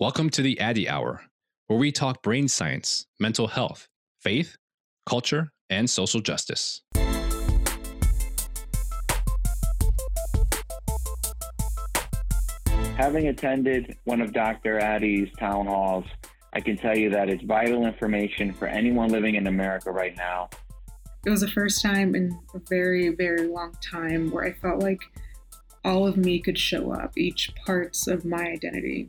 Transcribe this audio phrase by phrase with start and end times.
[0.00, 1.22] Welcome to the Addy Hour,
[1.68, 3.86] where we talk brain science, mental health,
[4.18, 4.56] faith,
[5.06, 6.82] culture, and social justice.
[12.96, 14.80] Having attended one of Dr.
[14.80, 16.06] Addy's town halls,
[16.52, 20.50] I can tell you that it's vital information for anyone living in America right now.
[21.24, 25.02] It was the first time in a very, very long time where I felt like
[25.84, 29.06] all of me could show up, each parts of my identity.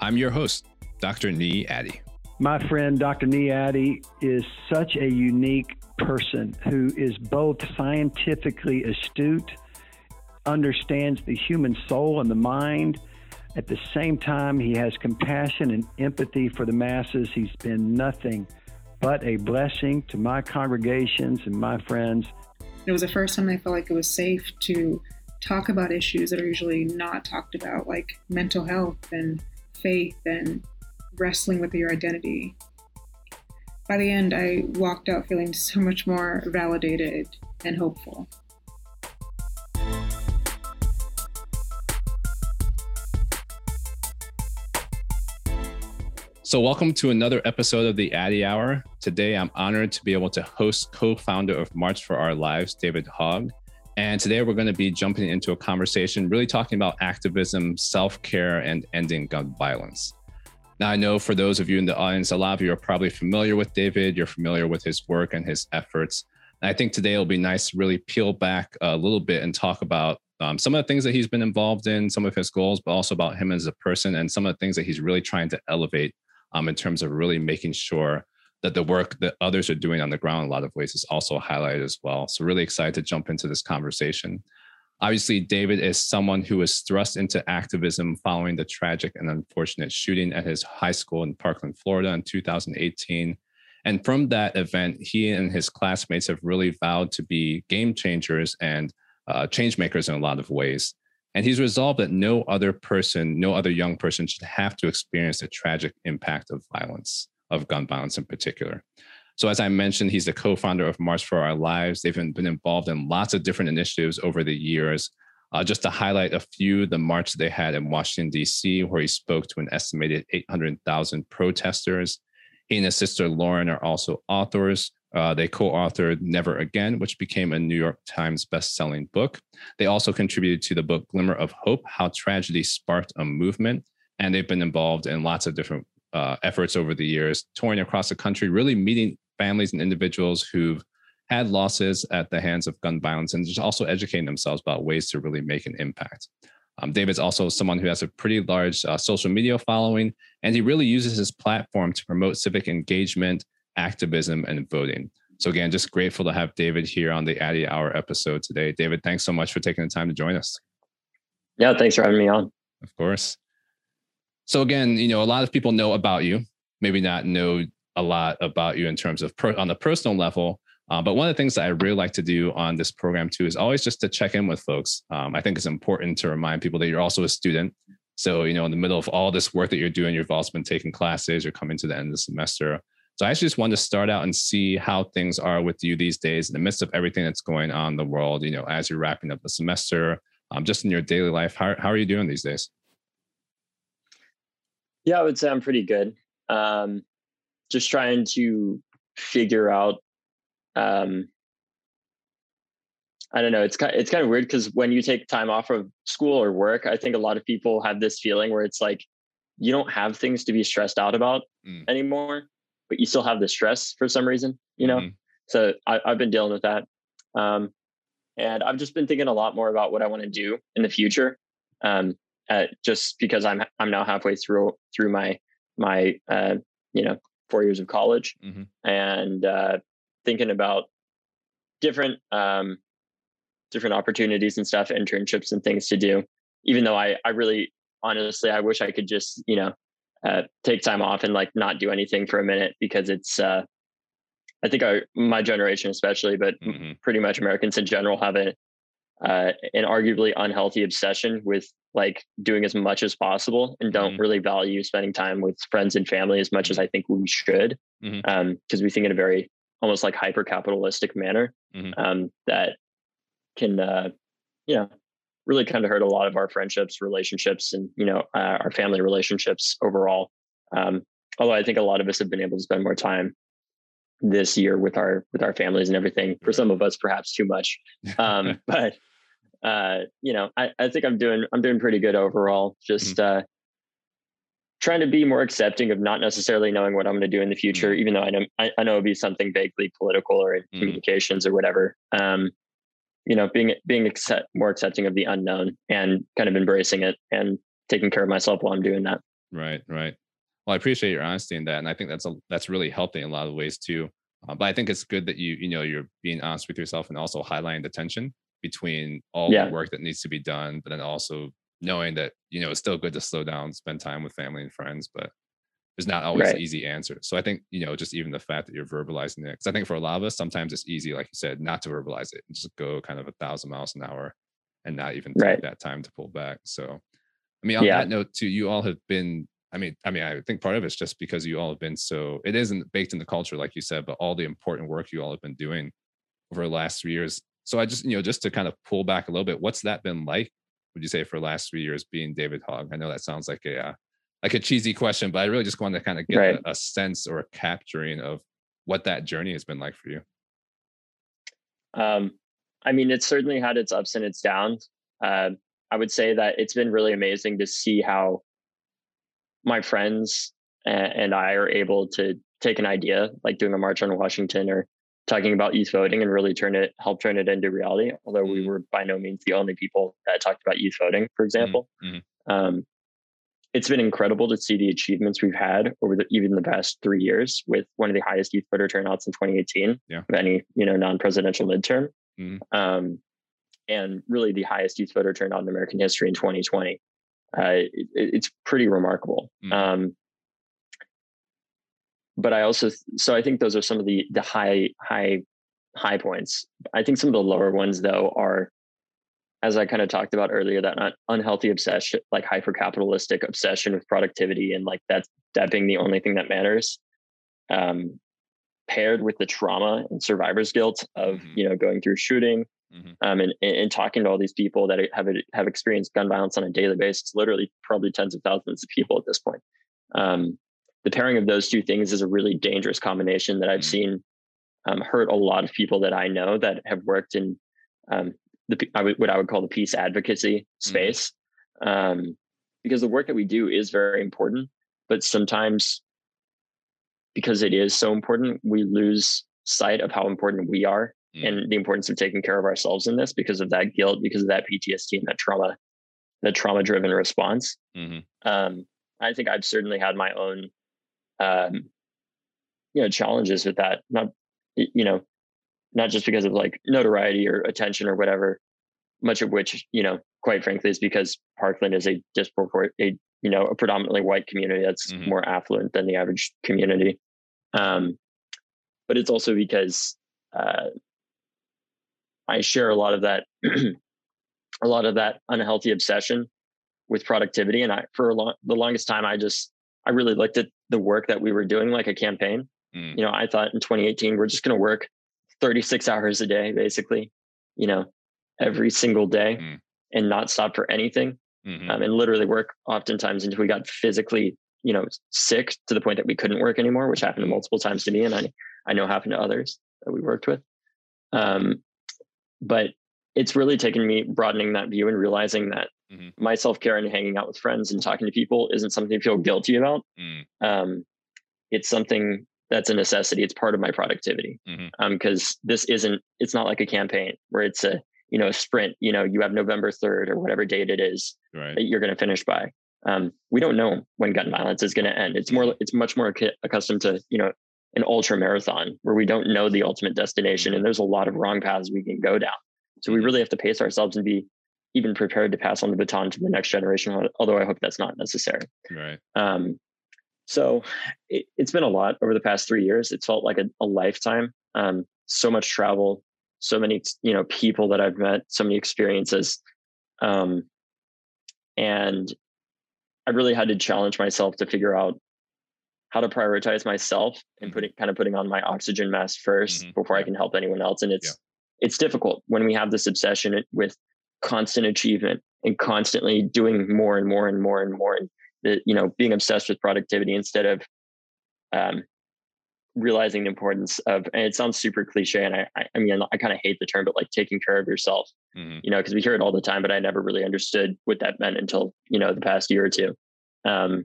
[0.00, 0.66] I'm your host,
[1.00, 1.30] Dr.
[1.30, 2.00] Nii Addy.
[2.38, 3.26] My friend Dr.
[3.26, 9.50] Nii Addy is such a unique person who is both scientifically astute,
[10.46, 13.00] understands the human soul and the mind.
[13.56, 17.28] At the same time, he has compassion and empathy for the masses.
[17.34, 18.46] He's been nothing
[19.00, 22.26] but a blessing to my congregations and my friends.
[22.86, 25.02] It was the first time I felt like it was safe to
[25.40, 29.42] talk about issues that are usually not talked about, like mental health and
[29.82, 30.62] faith and
[31.18, 32.54] wrestling with your identity.
[33.88, 37.28] By the end, I walked out feeling so much more validated
[37.64, 38.28] and hopeful.
[46.42, 48.82] So, welcome to another episode of the Addy Hour.
[49.00, 52.74] Today, I'm honored to be able to host co founder of March for Our Lives,
[52.74, 53.50] David Hogg.
[53.98, 58.22] And today, we're going to be jumping into a conversation really talking about activism, self
[58.22, 60.14] care, and ending gun violence.
[60.78, 62.76] Now, I know for those of you in the audience, a lot of you are
[62.76, 64.16] probably familiar with David.
[64.16, 66.26] You're familiar with his work and his efforts.
[66.62, 69.52] And I think today it'll be nice to really peel back a little bit and
[69.52, 72.50] talk about um, some of the things that he's been involved in, some of his
[72.50, 75.00] goals, but also about him as a person and some of the things that he's
[75.00, 76.14] really trying to elevate
[76.52, 78.24] um, in terms of really making sure
[78.62, 80.94] that the work that others are doing on the ground in a lot of ways
[80.94, 82.28] is also highlighted as well.
[82.28, 84.42] So, really excited to jump into this conversation.
[85.00, 90.32] Obviously, David is someone who was thrust into activism following the tragic and unfortunate shooting
[90.32, 93.36] at his high school in Parkland, Florida in 2018.
[93.84, 98.56] And from that event, he and his classmates have really vowed to be game changers
[98.60, 98.92] and
[99.28, 100.94] uh, change makers in a lot of ways.
[101.34, 105.40] And he's resolved that no other person, no other young person should have to experience
[105.40, 108.82] the tragic impact of violence, of gun violence in particular.
[109.36, 112.02] So, as I mentioned, he's the co founder of March for Our Lives.
[112.02, 115.10] They've been involved in lots of different initiatives over the years.
[115.52, 119.06] Uh, just to highlight a few, the march they had in Washington, D.C., where he
[119.06, 122.18] spoke to an estimated 800,000 protesters.
[122.68, 124.90] He and his sister Lauren are also authors.
[125.14, 129.40] Uh, they co authored Never Again, which became a New York Times best-selling book.
[129.78, 133.84] They also contributed to the book Glimmer of Hope How Tragedy Sparked a Movement.
[134.18, 138.08] And they've been involved in lots of different uh, efforts over the years, touring across
[138.08, 140.82] the country, really meeting families and individuals who've
[141.28, 145.10] had losses at the hands of gun violence and just also educating themselves about ways
[145.10, 146.28] to really make an impact.
[146.80, 150.60] Um, David's also someone who has a pretty large uh, social media following, and he
[150.60, 153.44] really uses his platform to promote civic engagement,
[153.76, 155.10] activism, and voting.
[155.38, 158.72] So, again, just grateful to have David here on the Addy Hour episode today.
[158.72, 160.58] David, thanks so much for taking the time to join us.
[161.58, 162.52] Yeah, thanks for having me on.
[162.82, 163.36] Of course.
[164.48, 166.40] So, again, you know, a lot of people know about you,
[166.80, 167.66] maybe not know
[167.96, 170.58] a lot about you in terms of per, on the personal level.
[170.90, 173.28] Uh, but one of the things that I really like to do on this program
[173.28, 175.02] too is always just to check in with folks.
[175.10, 177.74] Um, I think it's important to remind people that you're also a student.
[178.14, 180.50] So, you know, in the middle of all this work that you're doing, you've also
[180.52, 182.80] been taking classes, you're coming to the end of the semester.
[183.16, 185.94] So I actually just wanted to start out and see how things are with you
[185.94, 188.64] these days in the midst of everything that's going on in the world, you know,
[188.64, 190.22] as you're wrapping up the semester,
[190.52, 191.54] um, just in your daily life.
[191.54, 192.70] How, how are you doing these days?
[195.04, 196.14] Yeah, I would say I'm pretty good.
[196.48, 197.02] Um,
[197.70, 198.82] just trying to
[199.16, 199.96] figure out
[200.76, 201.28] um
[203.32, 203.62] I don't know.
[203.62, 206.50] It's kind it's kind of weird because when you take time off of school or
[206.50, 209.04] work, I think a lot of people have this feeling where it's like
[209.58, 211.84] you don't have things to be stressed out about mm.
[211.88, 212.44] anymore,
[212.88, 215.00] but you still have the stress for some reason, you know.
[215.00, 215.14] Mm.
[215.48, 216.84] So I, have been dealing with that,
[217.34, 217.70] um,
[218.38, 220.82] and I've just been thinking a lot more about what I want to do in
[220.82, 221.38] the future.
[221.82, 222.16] Um,
[222.48, 225.38] at, just because I'm I'm now halfway through through my
[225.76, 226.56] my uh,
[226.92, 227.16] you know
[227.50, 228.62] four years of college mm-hmm.
[228.88, 229.78] and uh,
[230.24, 230.84] thinking about
[231.80, 232.78] different um,
[233.70, 236.22] different opportunities and stuff, internships and things to do.
[236.64, 237.72] Even though I I really
[238.02, 239.72] honestly I wish I could just you know
[240.24, 243.62] uh, take time off and like not do anything for a minute because it's uh,
[244.64, 246.92] I think our my generation especially, but mm-hmm.
[247.02, 248.54] pretty much Americans in general have a
[249.24, 254.20] uh, an arguably unhealthy obsession with like doing as much as possible and don't mm-hmm.
[254.20, 257.76] really value spending time with friends and family as much as I think we should.
[258.00, 258.30] Because mm-hmm.
[258.30, 259.50] um, we think in a very
[259.80, 261.98] almost like hyper capitalistic manner mm-hmm.
[262.00, 262.76] um, that
[263.56, 264.10] can, uh,
[264.66, 264.88] you know,
[265.48, 268.70] really kind of hurt a lot of our friendships, relationships, and you know uh, our
[268.70, 270.30] family relationships overall.
[270.76, 271.02] Um,
[271.38, 273.34] although I think a lot of us have been able to spend more time
[274.20, 276.36] this year with our with our families and everything.
[276.44, 277.78] For some of us, perhaps too much,
[278.18, 278.94] um, but
[279.62, 282.76] uh, you know, I, I think I'm doing I'm doing pretty good overall.
[282.86, 283.38] Just mm-hmm.
[283.38, 283.42] uh,
[284.80, 287.48] trying to be more accepting of not necessarily knowing what I'm going to do in
[287.48, 288.00] the future, mm-hmm.
[288.00, 290.78] even though I know I, I, know it'll be something vaguely political or in mm-hmm.
[290.78, 291.96] communications or whatever.
[292.18, 292.50] Um,
[293.26, 297.16] you know, being being accept, more accepting of the unknown and kind of embracing it
[297.30, 297.58] and
[297.88, 299.20] taking care of myself while I'm doing that.
[299.52, 300.14] Right, right.
[300.66, 303.20] Well, I appreciate your honesty in that, and I think that's a, that's really healthy
[303.20, 304.08] in a lot of ways too.
[304.48, 307.08] Uh, but I think it's good that you you know you're being honest with yourself
[307.08, 308.32] and also highlighting the tension
[308.62, 309.66] between all yeah.
[309.66, 311.50] the work that needs to be done, but then also
[311.80, 314.72] knowing that you know it's still good to slow down, spend time with family and
[314.72, 315.30] friends, but
[315.96, 316.60] there's not always right.
[316.60, 317.26] easy answers.
[317.26, 319.72] So I think you know just even the fact that you're verbalizing it, because I
[319.72, 322.32] think for a lot of us, sometimes it's easy, like you said, not to verbalize
[322.32, 324.34] it and just go kind of a thousand miles an hour
[324.84, 325.62] and not even take right.
[325.62, 326.58] that time to pull back.
[326.64, 327.98] So, I mean, on yeah.
[327.98, 329.48] that note, too, you all have been.
[329.70, 331.96] I mean, I mean, I think part of it's just because you all have been
[331.96, 332.40] so.
[332.44, 335.22] It isn't baked in the culture, like you said, but all the important work you
[335.22, 335.92] all have been doing
[336.52, 339.04] over the last three years so I just, you know, just to kind of pull
[339.04, 340.50] back a little bit, what's that been like?
[340.94, 342.88] Would you say for the last three years being David Hogg?
[342.94, 343.92] I know that sounds like a uh,
[344.42, 346.58] like a cheesy question, but I really just wanted to kind of get right.
[346.64, 348.40] a, a, sense or a capturing of
[348.86, 350.22] what that journey has been like for you.
[351.92, 352.38] Um,
[352.86, 354.88] I mean, it's certainly had its ups and its downs.
[355.22, 355.50] Uh,
[355.90, 358.40] I would say that it's been really amazing to see how
[359.62, 360.54] my friends
[360.86, 364.86] and I are able to take an idea, like doing a march on Washington or
[365.28, 368.52] talking about youth voting and really turn it help turn it into reality although mm-hmm.
[368.52, 371.88] we were by no means the only people that talked about youth voting for example
[372.04, 372.52] mm-hmm.
[372.52, 372.84] um,
[373.74, 377.22] it's been incredible to see the achievements we've had over the, even the past three
[377.22, 380.18] years with one of the highest youth voter turnouts in 2018 yeah.
[380.18, 382.08] of any you know non-presidential midterm
[382.40, 382.78] mm-hmm.
[382.78, 383.18] um,
[383.88, 387.00] and really the highest youth voter turnout in american history in 2020
[387.56, 389.72] uh, it, it's pretty remarkable mm-hmm.
[389.72, 390.16] um,
[392.38, 395.42] but I also so I think those are some of the the high high
[395.96, 396.66] high points.
[396.94, 398.70] I think some of the lower ones though are
[399.62, 403.92] as I kind of talked about earlier, that not unhealthy obsession, like hyper capitalistic obsession
[403.92, 406.98] with productivity and like that that being the only thing that matters.
[407.70, 408.18] Um,
[408.88, 411.52] paired with the trauma and survivor's guilt of mm-hmm.
[411.56, 412.64] you know going through shooting
[412.94, 413.10] mm-hmm.
[413.20, 416.64] um, and, and talking to all these people that have have experienced gun violence on
[416.64, 419.62] a daily basis, literally probably tens of thousands of people at this point.
[420.14, 420.56] Um,
[421.04, 423.84] the pairing of those two things is a really dangerous combination that I've mm.
[423.84, 424.24] seen
[424.86, 427.58] um, hurt a lot of people that I know that have worked in
[428.10, 428.34] um,
[428.68, 430.64] the I would, what I would call the peace advocacy mm.
[430.78, 431.32] space.
[431.80, 432.36] Um,
[432.84, 434.70] because the work that we do is very important,
[435.08, 436.02] but sometimes
[437.34, 441.46] because it is so important, we lose sight of how important we are mm.
[441.46, 444.42] and the importance of taking care of ourselves in this because of that guilt, because
[444.42, 445.76] of that PTSD and that trauma,
[446.42, 447.76] that trauma driven response.
[447.96, 448.48] Mm-hmm.
[448.48, 448.86] Um,
[449.20, 450.70] I think I've certainly had my own
[451.40, 451.84] um,
[452.94, 454.28] you know challenges with that not
[454.76, 455.20] you know
[455.92, 458.60] not just because of like notoriety or attention or whatever
[459.22, 463.50] much of which you know quite frankly is because parkland is a disproportionate a you
[463.50, 465.28] know a predominantly white community that's mm-hmm.
[465.28, 467.18] more affluent than the average community
[467.74, 468.18] um,
[469.06, 470.16] but it's also because
[470.56, 470.86] uh,
[472.46, 476.46] i share a lot of that a lot of that unhealthy obsession
[477.08, 479.72] with productivity and i for a long, the longest time i just
[480.08, 482.68] I really looked at the work that we were doing like a campaign.
[482.94, 483.18] Mm.
[483.18, 485.08] You know, I thought in 2018 we're just going to work
[485.60, 487.30] 36 hours a day, basically.
[487.76, 488.06] You know,
[488.60, 489.78] every single day, mm.
[490.12, 491.90] and not stop for anything, mm-hmm.
[491.90, 496.16] um, and literally work oftentimes until we got physically, you know, sick to the point
[496.16, 497.50] that we couldn't work anymore, which happened mm.
[497.50, 498.52] multiple times to me, and I
[498.86, 500.60] I know happened to others that we worked with.
[501.32, 501.82] Um,
[502.60, 502.90] but
[503.38, 506.30] it's really taken me broadening that view and realizing that mm-hmm.
[506.42, 509.36] my self-care and hanging out with friends and talking to people isn't something to feel
[509.36, 510.42] guilty about mm.
[510.60, 511.04] um,
[511.70, 515.04] it's something that's a necessity it's part of my productivity because mm-hmm.
[515.04, 518.96] um, this isn't it's not like a campaign where it's a you know a sprint
[518.98, 521.76] you know you have november 3rd or whatever date it is right.
[521.76, 522.70] that you're going to finish by
[523.06, 525.78] um, we don't know when gun violence is going to end it's more mm-hmm.
[525.78, 527.52] it's much more accustomed to you know
[527.94, 530.84] an ultra marathon where we don't know the ultimate destination and mm-hmm.
[530.84, 532.52] there's a lot of wrong paths we can go down
[533.00, 533.26] so we mm-hmm.
[533.26, 534.46] really have to pace ourselves and be
[534.94, 537.28] even prepared to pass on the baton to the next generation.
[537.38, 538.62] Although I hope that's not necessary.
[538.90, 539.18] Right.
[539.34, 539.78] Um,
[540.46, 540.82] so
[541.28, 543.12] it, has been a lot over the past three years.
[543.12, 544.52] It's felt like a, a lifetime.
[544.74, 546.22] Um, so much travel,
[546.58, 549.60] so many you know people that I've met, so many experiences,
[550.22, 550.64] um,
[551.76, 552.32] and
[553.26, 555.20] I really had to challenge myself to figure out
[556.10, 557.74] how to prioritize myself and mm-hmm.
[557.74, 560.00] putting kind of putting on my oxygen mask 1st mm-hmm.
[560.00, 560.20] before yeah.
[560.20, 561.02] I can help anyone else.
[561.02, 561.36] And it's
[561.80, 563.96] it's difficult when we have this obsession with
[564.42, 568.30] constant achievement and constantly doing more and more and more and more and
[568.62, 570.82] the, you know being obsessed with productivity instead of
[571.72, 572.02] um,
[572.94, 576.36] realizing the importance of and it sounds super cliche and i i, I mean i
[576.36, 578.78] kind of hate the term but like taking care of yourself mm-hmm.
[578.82, 581.20] you know because we hear it all the time but i never really understood what
[581.20, 583.14] that meant until you know the past year or two
[583.64, 584.04] um,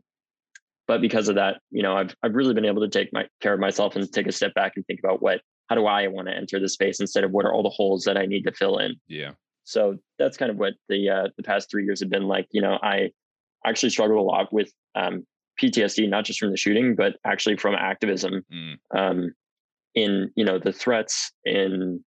[0.87, 3.53] but because of that you know i've i've really been able to take my care
[3.53, 6.27] of myself and take a step back and think about what how do i want
[6.27, 8.51] to enter the space instead of what are all the holes that i need to
[8.51, 9.31] fill in yeah
[9.65, 12.61] so that's kind of what the uh, the past three years have been like you
[12.61, 13.09] know i
[13.65, 15.25] actually struggled a lot with um,
[15.61, 18.75] PTSD, not just from the shooting, but actually from activism mm.
[18.95, 19.33] um,
[19.95, 22.03] in, you know, the threats, in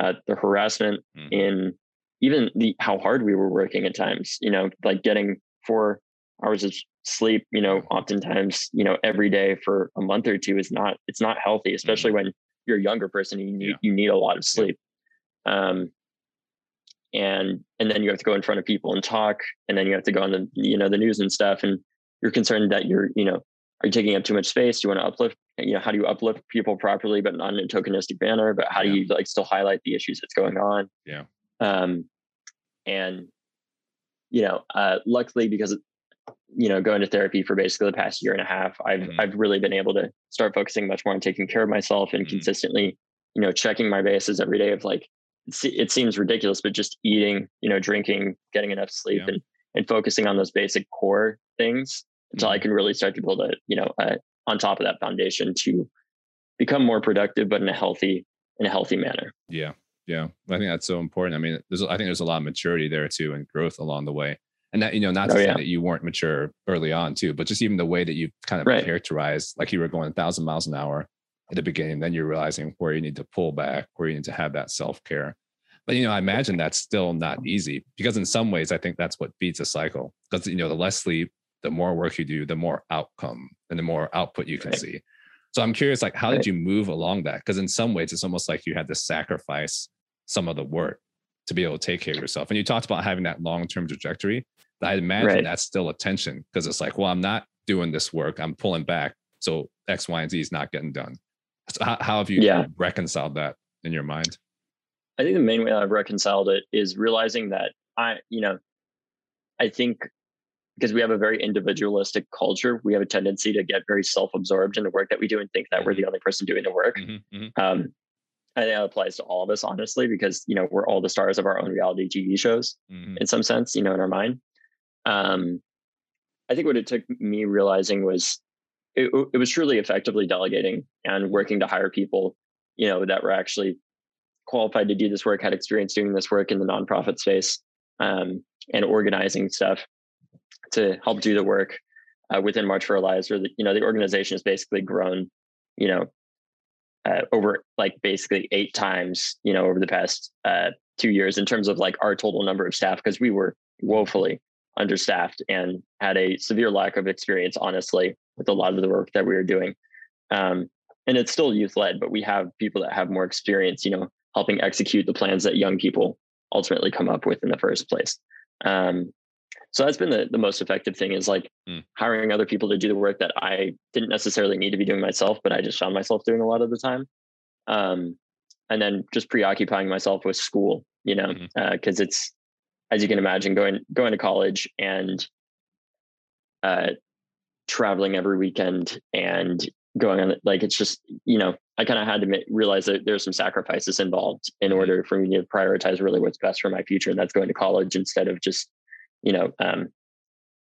[0.00, 1.28] uh, the harassment, mm.
[1.30, 1.74] in
[2.20, 5.36] even the how hard we were working at times, you know, like getting
[5.66, 6.00] four
[6.44, 6.74] hours of
[7.04, 10.96] sleep, you know, oftentimes, you know, every day for a month or two is not,
[11.06, 12.14] it's not healthy, especially mm.
[12.14, 12.32] when
[12.66, 13.76] you're a younger person you need, yeah.
[13.82, 14.78] you need a lot of sleep.
[15.46, 15.68] Yeah.
[15.68, 15.90] Um,
[17.12, 19.86] and and then you have to go in front of people and talk and then
[19.86, 21.78] you have to go on the you know the news and stuff and
[22.24, 24.80] you're concerned that you're, you know, are you taking up too much space?
[24.80, 27.52] Do you want to uplift, you know, how do you uplift people properly, but not
[27.52, 28.54] in a tokenistic manner?
[28.54, 28.92] But how yeah.
[28.92, 30.88] do you like still highlight the issues that's going on?
[31.04, 31.24] Yeah.
[31.60, 32.06] Um,
[32.86, 33.28] and
[34.30, 35.76] you know, uh, luckily because
[36.56, 39.20] you know going to therapy for basically the past year and a half, I've mm-hmm.
[39.20, 42.24] I've really been able to start focusing much more on taking care of myself and
[42.24, 42.30] mm-hmm.
[42.30, 42.96] consistently,
[43.34, 45.08] you know, checking my bases every day of like
[45.62, 49.34] it seems ridiculous, but just eating, you know, drinking, getting enough sleep, yeah.
[49.34, 49.42] and
[49.74, 52.62] and focusing on those basic core things until I mm-hmm.
[52.62, 55.88] can really start to build a, you know, a, on top of that foundation to
[56.58, 58.26] become more productive, but in a healthy,
[58.58, 59.32] in a healthy manner.
[59.48, 59.72] Yeah.
[60.06, 60.28] Yeah.
[60.50, 61.34] I think that's so important.
[61.34, 64.04] I mean, there's, I think there's a lot of maturity there too and growth along
[64.04, 64.38] the way.
[64.74, 65.54] And that, you know, not oh, to oh, say yeah.
[65.54, 68.60] that you weren't mature early on too, but just even the way that you kind
[68.60, 68.84] of right.
[68.84, 71.06] characterized, like you were going a thousand miles an hour
[71.50, 74.24] at the beginning, then you're realizing where you need to pull back, where you need
[74.24, 75.36] to have that self care.
[75.86, 78.96] But you know, I imagine that's still not easy because in some ways, I think
[78.96, 80.12] that's what beats a cycle.
[80.28, 81.30] Because you know, the less sleep,
[81.62, 84.80] the more work you do, the more outcome and the more output you can right.
[84.80, 85.00] see.
[85.52, 86.38] So I'm curious, like, how right.
[86.38, 87.36] did you move along that?
[87.36, 89.88] Because in some ways, it's almost like you had to sacrifice
[90.26, 90.98] some of the work
[91.46, 92.50] to be able to take care of yourself.
[92.50, 94.46] And you talked about having that long-term trajectory.
[94.82, 95.44] I imagine right.
[95.44, 98.38] that's still a tension because it's like, well, I'm not doing this work.
[98.38, 99.14] I'm pulling back.
[99.40, 101.16] So X, Y, and Z is not getting done.
[101.70, 102.66] So how, how have you yeah.
[102.76, 104.38] reconciled that in your mind?
[105.18, 108.58] I think the main way I've reconciled it is realizing that I, you know,
[109.60, 110.08] I think
[110.76, 114.76] because we have a very individualistic culture, we have a tendency to get very self-absorbed
[114.76, 115.86] in the work that we do and think that mm-hmm.
[115.86, 116.96] we're the only person doing the work.
[116.98, 117.62] Mm-hmm, mm-hmm.
[117.62, 117.94] Um,
[118.56, 121.08] I think that applies to all of us, honestly, because you know we're all the
[121.08, 123.16] stars of our own reality TV shows mm-hmm.
[123.20, 124.40] in some sense, you know, in our mind.
[125.06, 125.60] Um,
[126.48, 128.40] I think what it took me realizing was
[128.94, 132.36] it, it was truly effectively delegating and working to hire people,
[132.76, 133.78] you know, that were actually
[134.46, 137.58] qualified to do this work, had experience doing this work in the nonprofit space,
[138.00, 138.42] um,
[138.72, 139.86] and organizing stuff
[140.72, 141.78] to help do the work
[142.34, 145.30] uh, within March for Our Lives, or the, you know the organization has basically grown,
[145.76, 146.06] you know,
[147.04, 151.46] uh, over like basically eight times, you know, over the past uh, two years in
[151.46, 154.40] terms of like our total number of staff because we were woefully
[154.76, 159.10] understaffed and had a severe lack of experience, honestly, with a lot of the work
[159.14, 159.74] that we were doing.
[160.30, 160.68] Um,
[161.06, 164.08] and it's still youth led, but we have people that have more experience, you know,
[164.34, 166.18] helping execute the plans that young people
[166.52, 168.18] ultimately come up with in the first place.
[168.64, 169.12] Um,
[169.70, 171.82] so that's been the, the most effective thing is like mm.
[171.98, 175.00] hiring other people to do the work that I didn't necessarily need to be doing
[175.00, 177.08] myself, but I just found myself doing a lot of the time.
[177.66, 178.16] Um,
[178.70, 182.02] and then just preoccupying myself with school, you know, because mm-hmm.
[182.02, 182.32] uh, it's
[182.90, 185.26] as you can imagine going going to college and
[186.62, 186.88] uh,
[187.68, 192.20] traveling every weekend and going on like it's just you know I kind of had
[192.20, 194.78] to make, realize that there's some sacrifices involved in mm-hmm.
[194.78, 197.54] order for me to prioritize really what's best for my future, and that's going to
[197.54, 198.68] college instead of just
[199.22, 199.88] you know um,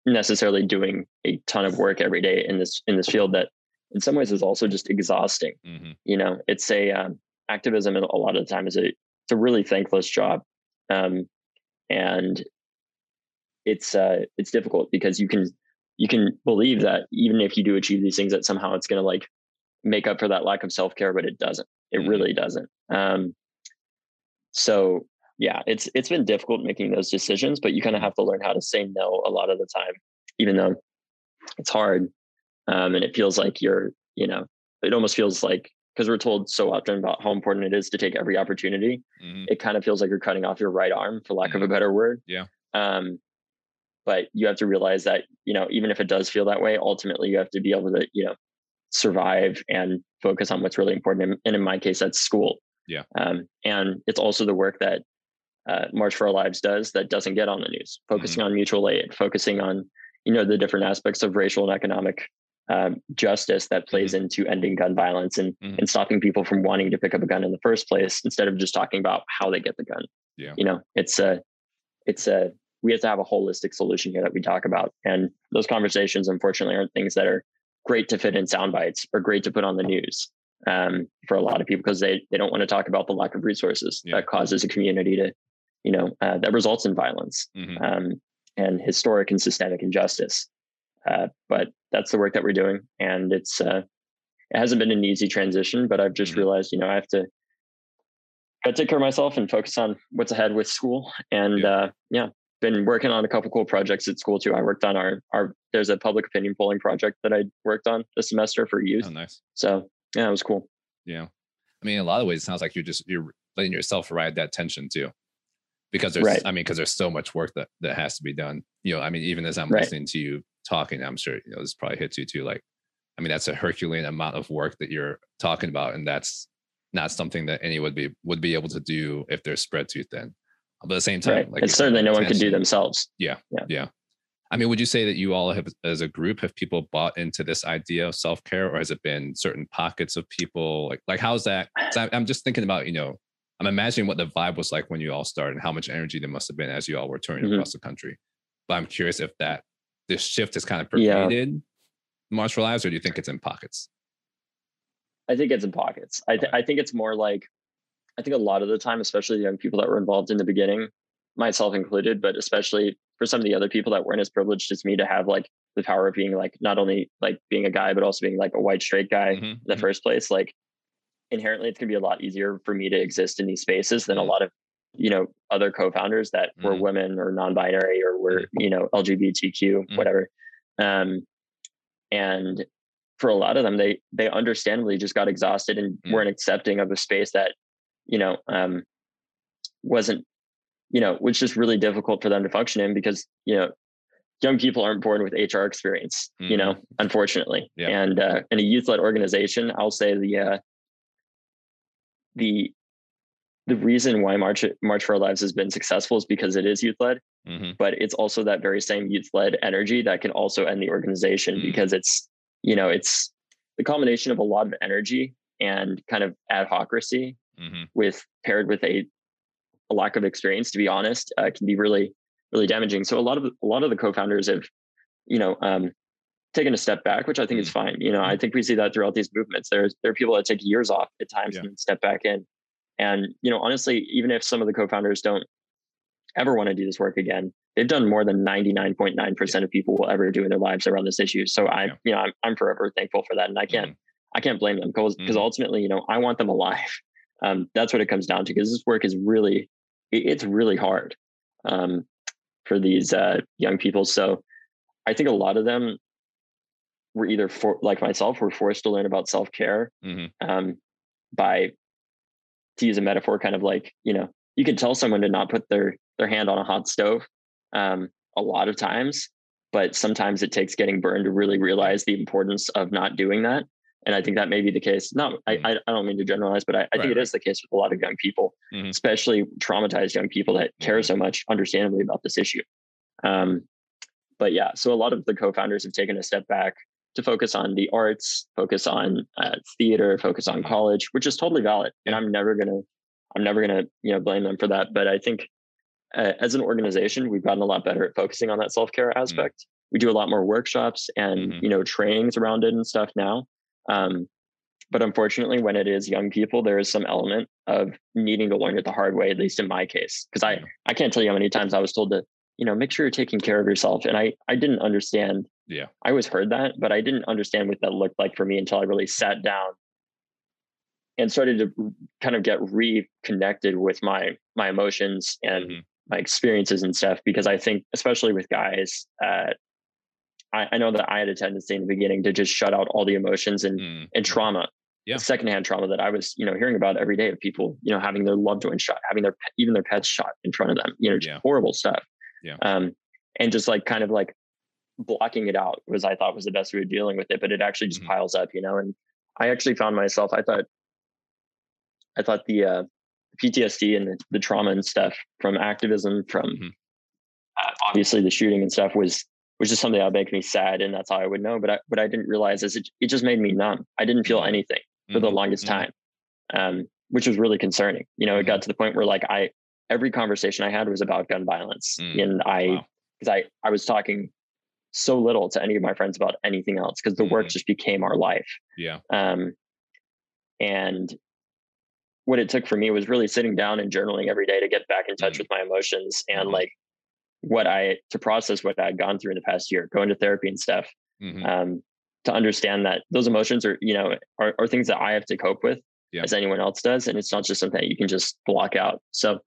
[0.05, 3.49] necessarily doing a ton of work every day in this in this field that
[3.91, 5.91] in some ways is also just exhausting mm-hmm.
[6.05, 9.37] you know it's a um, activism a lot of the time is a it's a
[9.37, 10.41] really thankless job
[10.89, 11.27] um,
[11.89, 12.43] and
[13.65, 15.45] it's uh it's difficult because you can
[15.97, 18.99] you can believe that even if you do achieve these things that somehow it's going
[18.99, 19.27] to like
[19.83, 22.09] make up for that lack of self-care but it doesn't it mm-hmm.
[22.09, 23.33] really doesn't um
[24.51, 25.05] so
[25.39, 28.41] yeah, it's it's been difficult making those decisions, but you kind of have to learn
[28.43, 29.93] how to say no a lot of the time,
[30.37, 30.75] even though
[31.57, 32.09] it's hard.
[32.67, 34.45] Um, and it feels like you're, you know,
[34.83, 37.97] it almost feels like because we're told so often about how important it is to
[37.97, 39.43] take every opportunity, mm-hmm.
[39.49, 41.57] it kind of feels like you're cutting off your right arm, for lack mm-hmm.
[41.57, 41.73] of a mm-hmm.
[41.73, 42.21] better word.
[42.25, 42.45] Yeah.
[42.73, 43.19] Um,
[44.05, 46.77] but you have to realize that, you know, even if it does feel that way,
[46.77, 48.35] ultimately you have to be able to, you know,
[48.91, 51.37] survive and focus on what's really important.
[51.43, 52.59] And in my case, that's school.
[52.87, 53.03] Yeah.
[53.17, 55.01] Um, and it's also the work that
[55.67, 58.47] uh, March for Our Lives does that doesn't get on the news, focusing mm-hmm.
[58.47, 59.83] on mutual aid, focusing on,
[60.23, 62.29] you know, the different aspects of racial and economic
[62.69, 64.23] um, justice that plays mm-hmm.
[64.23, 65.79] into ending gun violence and, mm-hmm.
[65.79, 68.47] and stopping people from wanting to pick up a gun in the first place instead
[68.47, 70.03] of just talking about how they get the gun.
[70.37, 70.53] Yeah.
[70.55, 71.41] You know, it's a,
[72.05, 74.93] it's a, we have to have a holistic solution here that we talk about.
[75.03, 77.43] And those conversations, unfortunately, aren't things that are
[77.85, 80.29] great to fit in sound bites or great to put on the news
[80.67, 83.13] um, for a lot of people because they, they don't want to talk about the
[83.13, 84.17] lack of resources yeah.
[84.17, 85.33] that causes a community to,
[85.83, 87.83] you know, uh, that results in violence mm-hmm.
[87.83, 88.21] um,
[88.57, 90.47] and historic and systemic injustice.
[91.07, 92.81] Uh, but that's the work that we're doing.
[92.99, 93.81] And it's, uh,
[94.51, 96.41] it hasn't been an easy transition, but I've just mm-hmm.
[96.41, 97.25] realized, you know, I have to,
[98.65, 101.11] I take care of myself and focus on what's ahead with school.
[101.31, 101.69] And yeah.
[101.69, 102.27] uh, yeah,
[102.61, 104.53] been working on a couple cool projects at school too.
[104.53, 108.03] I worked on our our there's a public opinion polling project that I worked on
[108.15, 109.05] this semester for youth.
[109.07, 109.41] Oh, nice.
[109.53, 110.67] So yeah, it was cool.
[111.05, 113.71] Yeah, I mean, in a lot of ways, it sounds like you're just you're letting
[113.71, 115.09] yourself ride that tension too,
[115.91, 116.41] because there's right.
[116.45, 118.63] I mean, because there's so much work that that has to be done.
[118.83, 119.81] You know, I mean, even as I'm right.
[119.81, 122.43] listening to you talking, I'm sure you know this probably hits you too.
[122.43, 122.61] Like,
[123.17, 126.47] I mean, that's a Herculean amount of work that you're talking about, and that's
[126.93, 130.03] not something that any would be would be able to do if they're spread too
[130.03, 130.33] thin.
[130.81, 131.51] But at the same time, right.
[131.51, 133.09] like it's certainly no one can do themselves.
[133.17, 133.87] Yeah, yeah, yeah.
[134.51, 137.17] I mean, would you say that you all have, as a group, have people bought
[137.17, 140.89] into this idea of self care, or has it been certain pockets of people?
[140.89, 141.69] Like, like how's that?
[141.95, 143.17] I'm just thinking about, you know,
[143.59, 146.19] I'm imagining what the vibe was like when you all started, and how much energy
[146.19, 147.55] there must have been as you all were touring mm-hmm.
[147.55, 148.17] across the country.
[148.67, 149.63] But I'm curious if that
[150.07, 151.61] this shift has kind of pervaded
[152.31, 152.47] yeah.
[152.47, 153.89] For Lives, or do you think it's in pockets?
[155.27, 156.21] I think it's in pockets.
[156.27, 157.47] I, th- I think it's more like
[158.17, 160.37] I think a lot of the time, especially the young people that were involved in
[160.37, 160.89] the beginning,
[161.37, 164.83] myself included, but especially for some of the other people that weren't as privileged as
[164.83, 167.93] me to have like the power of being like not only like being a guy,
[167.93, 169.45] but also being like a white straight guy mm-hmm.
[169.45, 169.81] in the mm-hmm.
[169.81, 170.53] first place, like
[171.31, 174.17] inherently it's gonna be a lot easier for me to exist in these spaces than
[174.17, 174.27] mm-hmm.
[174.27, 174.51] a lot of
[174.95, 176.81] you know other co-founders that were mm-hmm.
[176.81, 178.61] women or non-binary or were mm-hmm.
[178.61, 179.95] you know lgbtq mm-hmm.
[179.95, 180.29] whatever
[180.79, 181.21] um
[182.11, 182.65] and
[183.19, 186.89] for a lot of them they they understandably just got exhausted and weren't accepting of
[186.91, 187.51] a space that
[188.09, 188.83] you know, um,
[189.83, 190.25] wasn't,
[190.89, 193.69] you know, was just really difficult for them to function in because, you know,
[194.41, 196.51] young people aren't born with HR experience, mm-hmm.
[196.51, 196.95] you know, mm-hmm.
[196.97, 197.71] unfortunately.
[197.75, 197.89] Yeah.
[197.89, 200.57] And uh, in a youth-led organization, I'll say the uh,
[202.39, 202.73] the
[203.67, 206.81] the reason why March March for Our Lives has been successful is because it is
[206.81, 207.71] youth-led, mm-hmm.
[207.77, 211.67] but it's also that very same youth-led energy that can also end the organization mm-hmm.
[211.67, 212.27] because it's
[212.63, 213.31] you know it's
[213.77, 217.83] the combination of a lot of energy and kind of ad hocracy mm-hmm.
[217.93, 219.05] with paired with a,
[219.89, 222.13] a lack of experience, to be honest, uh, can be really,
[222.51, 223.03] really damaging.
[223.03, 224.63] So a lot of a lot of the co-founders have,
[225.25, 225.91] you know, um,
[226.53, 227.97] taken a step back, which I think is fine.
[227.99, 228.39] You know, I mm-hmm.
[228.39, 229.69] think we see that throughout these movements.
[229.69, 231.61] There's there are people that take years off at times yeah.
[231.61, 232.45] and step back in.
[232.97, 235.43] And you know, honestly, even if some of the co-founders don't
[236.35, 239.61] ever want to do this work again, they've done more than 99.9% yeah.
[239.61, 241.45] of people will ever do in their lives around this issue.
[241.45, 241.91] So I, yeah.
[242.03, 243.49] you know, I'm, I'm forever thankful for that.
[243.49, 244.37] And I can't, mm-hmm.
[244.37, 245.43] I can't blame them because, because mm-hmm.
[245.43, 246.79] ultimately, you know, I want them alive.
[247.41, 249.69] Um, that's what it comes down to because this work is really,
[250.11, 251.15] it's really hard
[251.63, 252.03] um,
[252.65, 254.03] for these uh, young people.
[254.03, 254.43] So
[255.07, 255.99] I think a lot of them
[257.13, 260.47] were either for, like myself, were forced to learn about self care mm-hmm.
[260.47, 260.77] um,
[261.33, 261.71] by,
[262.77, 265.49] to use a metaphor, kind of like you know, you can tell someone to not
[265.49, 267.25] put their their hand on a hot stove
[267.73, 269.29] um, a lot of times,
[269.71, 273.63] but sometimes it takes getting burned to really realize the importance of not doing that
[274.05, 275.13] and I think that may be the case.
[275.13, 275.65] Not, mm-hmm.
[275.65, 277.21] I, I don't mean to generalize, but I, I right, think it right.
[277.21, 278.87] is the case with a lot of young people, mm-hmm.
[278.87, 281.05] especially traumatized young people that care mm-hmm.
[281.05, 282.63] so much, understandably, about this issue.
[283.23, 283.63] Um,
[284.37, 286.75] but yeah, so a lot of the co-founders have taken a step back
[287.15, 290.67] to focus on the arts, focus on uh, theater, focus on mm-hmm.
[290.67, 291.91] college, which is totally valid.
[292.05, 292.79] And I'm never gonna,
[293.35, 294.93] I'm never gonna, you know, blame them for that.
[294.93, 295.47] But I think
[296.15, 299.21] uh, as an organization, we've gotten a lot better at focusing on that self-care mm-hmm.
[299.21, 299.65] aspect.
[299.91, 301.63] We do a lot more workshops and mm-hmm.
[301.63, 303.47] you know trainings around it and stuff now
[303.89, 304.27] um,
[304.91, 308.77] but unfortunately, when it is young people, there is some element of needing to learn
[308.77, 310.27] it the hard way, at least in my case.
[310.31, 312.23] Because I, I can't tell you how many times I was told to,
[312.57, 314.05] you know, make sure you're taking care of yourself.
[314.05, 315.45] And I, I didn't understand.
[315.69, 315.85] Yeah.
[316.03, 318.79] I always heard that, but I didn't understand what that looked like for me until
[318.79, 319.69] I really sat down
[321.19, 325.79] and started to kind of get reconnected with my my emotions and mm-hmm.
[326.09, 327.19] my experiences and stuff.
[327.23, 329.51] Because I think, especially with guys, uh,
[330.53, 332.87] I, I, know that I had a tendency in the beginning to just shut out
[332.91, 334.07] all the emotions and mm.
[334.15, 334.69] and trauma,
[335.05, 335.17] yeah.
[335.17, 337.99] secondhand trauma that I was, you know, hearing about every day of people, you know,
[337.99, 340.95] having their loved ones shot, having their even their pets shot in front of them,
[340.97, 341.39] you know, just yeah.
[341.43, 342.03] horrible stuff.
[342.43, 342.55] Yeah.
[342.63, 342.95] Um,
[343.39, 344.33] and just like kind of like
[344.99, 347.51] blocking it out was I thought was the best way of dealing with it, but
[347.51, 348.09] it actually just mm-hmm.
[348.09, 348.77] piles up, you know.
[348.77, 348.93] And
[349.39, 350.65] I actually found myself, I thought,
[352.17, 352.83] I thought the uh,
[353.41, 356.67] PTSD and the, the, trauma and stuff from activism, from mm-hmm.
[356.67, 359.25] uh, obviously the shooting and stuff was
[359.59, 361.59] was just something that would make me sad, and that's how I would know.
[361.59, 363.85] But I, what I didn't realize is it, it just made me numb.
[363.99, 364.47] I didn't feel mm-hmm.
[364.47, 365.25] anything for mm-hmm.
[365.25, 365.73] the longest mm-hmm.
[365.73, 365.91] time,
[366.53, 368.05] um, which was really concerning.
[368.17, 368.61] You know, it got mm-hmm.
[368.61, 369.51] to the point where like I
[369.89, 372.21] every conversation I had was about gun violence, mm.
[372.21, 372.85] and I
[373.19, 373.33] because wow.
[373.33, 374.29] I I was talking
[374.91, 377.31] so little to any of my friends about anything else because the mm.
[377.31, 378.47] work just became our life.
[378.77, 378.99] Yeah.
[379.11, 379.53] Um,
[380.59, 381.13] and
[382.25, 384.87] what it took for me was really sitting down and journaling every day to get
[384.87, 385.39] back in touch mm.
[385.39, 386.53] with my emotions and mm-hmm.
[386.53, 386.71] like
[387.41, 390.47] what I to process what I'd gone through in the past year, going to therapy
[390.47, 390.87] and stuff.
[391.21, 391.45] Mm-hmm.
[391.45, 391.83] Um,
[392.25, 395.37] to understand that those emotions are, you know, are, are things that I have to
[395.37, 395.79] cope with
[396.11, 396.21] yeah.
[396.23, 397.07] as anyone else does.
[397.07, 399.01] And it's not just something that you can just block out.
[399.11, 399.39] So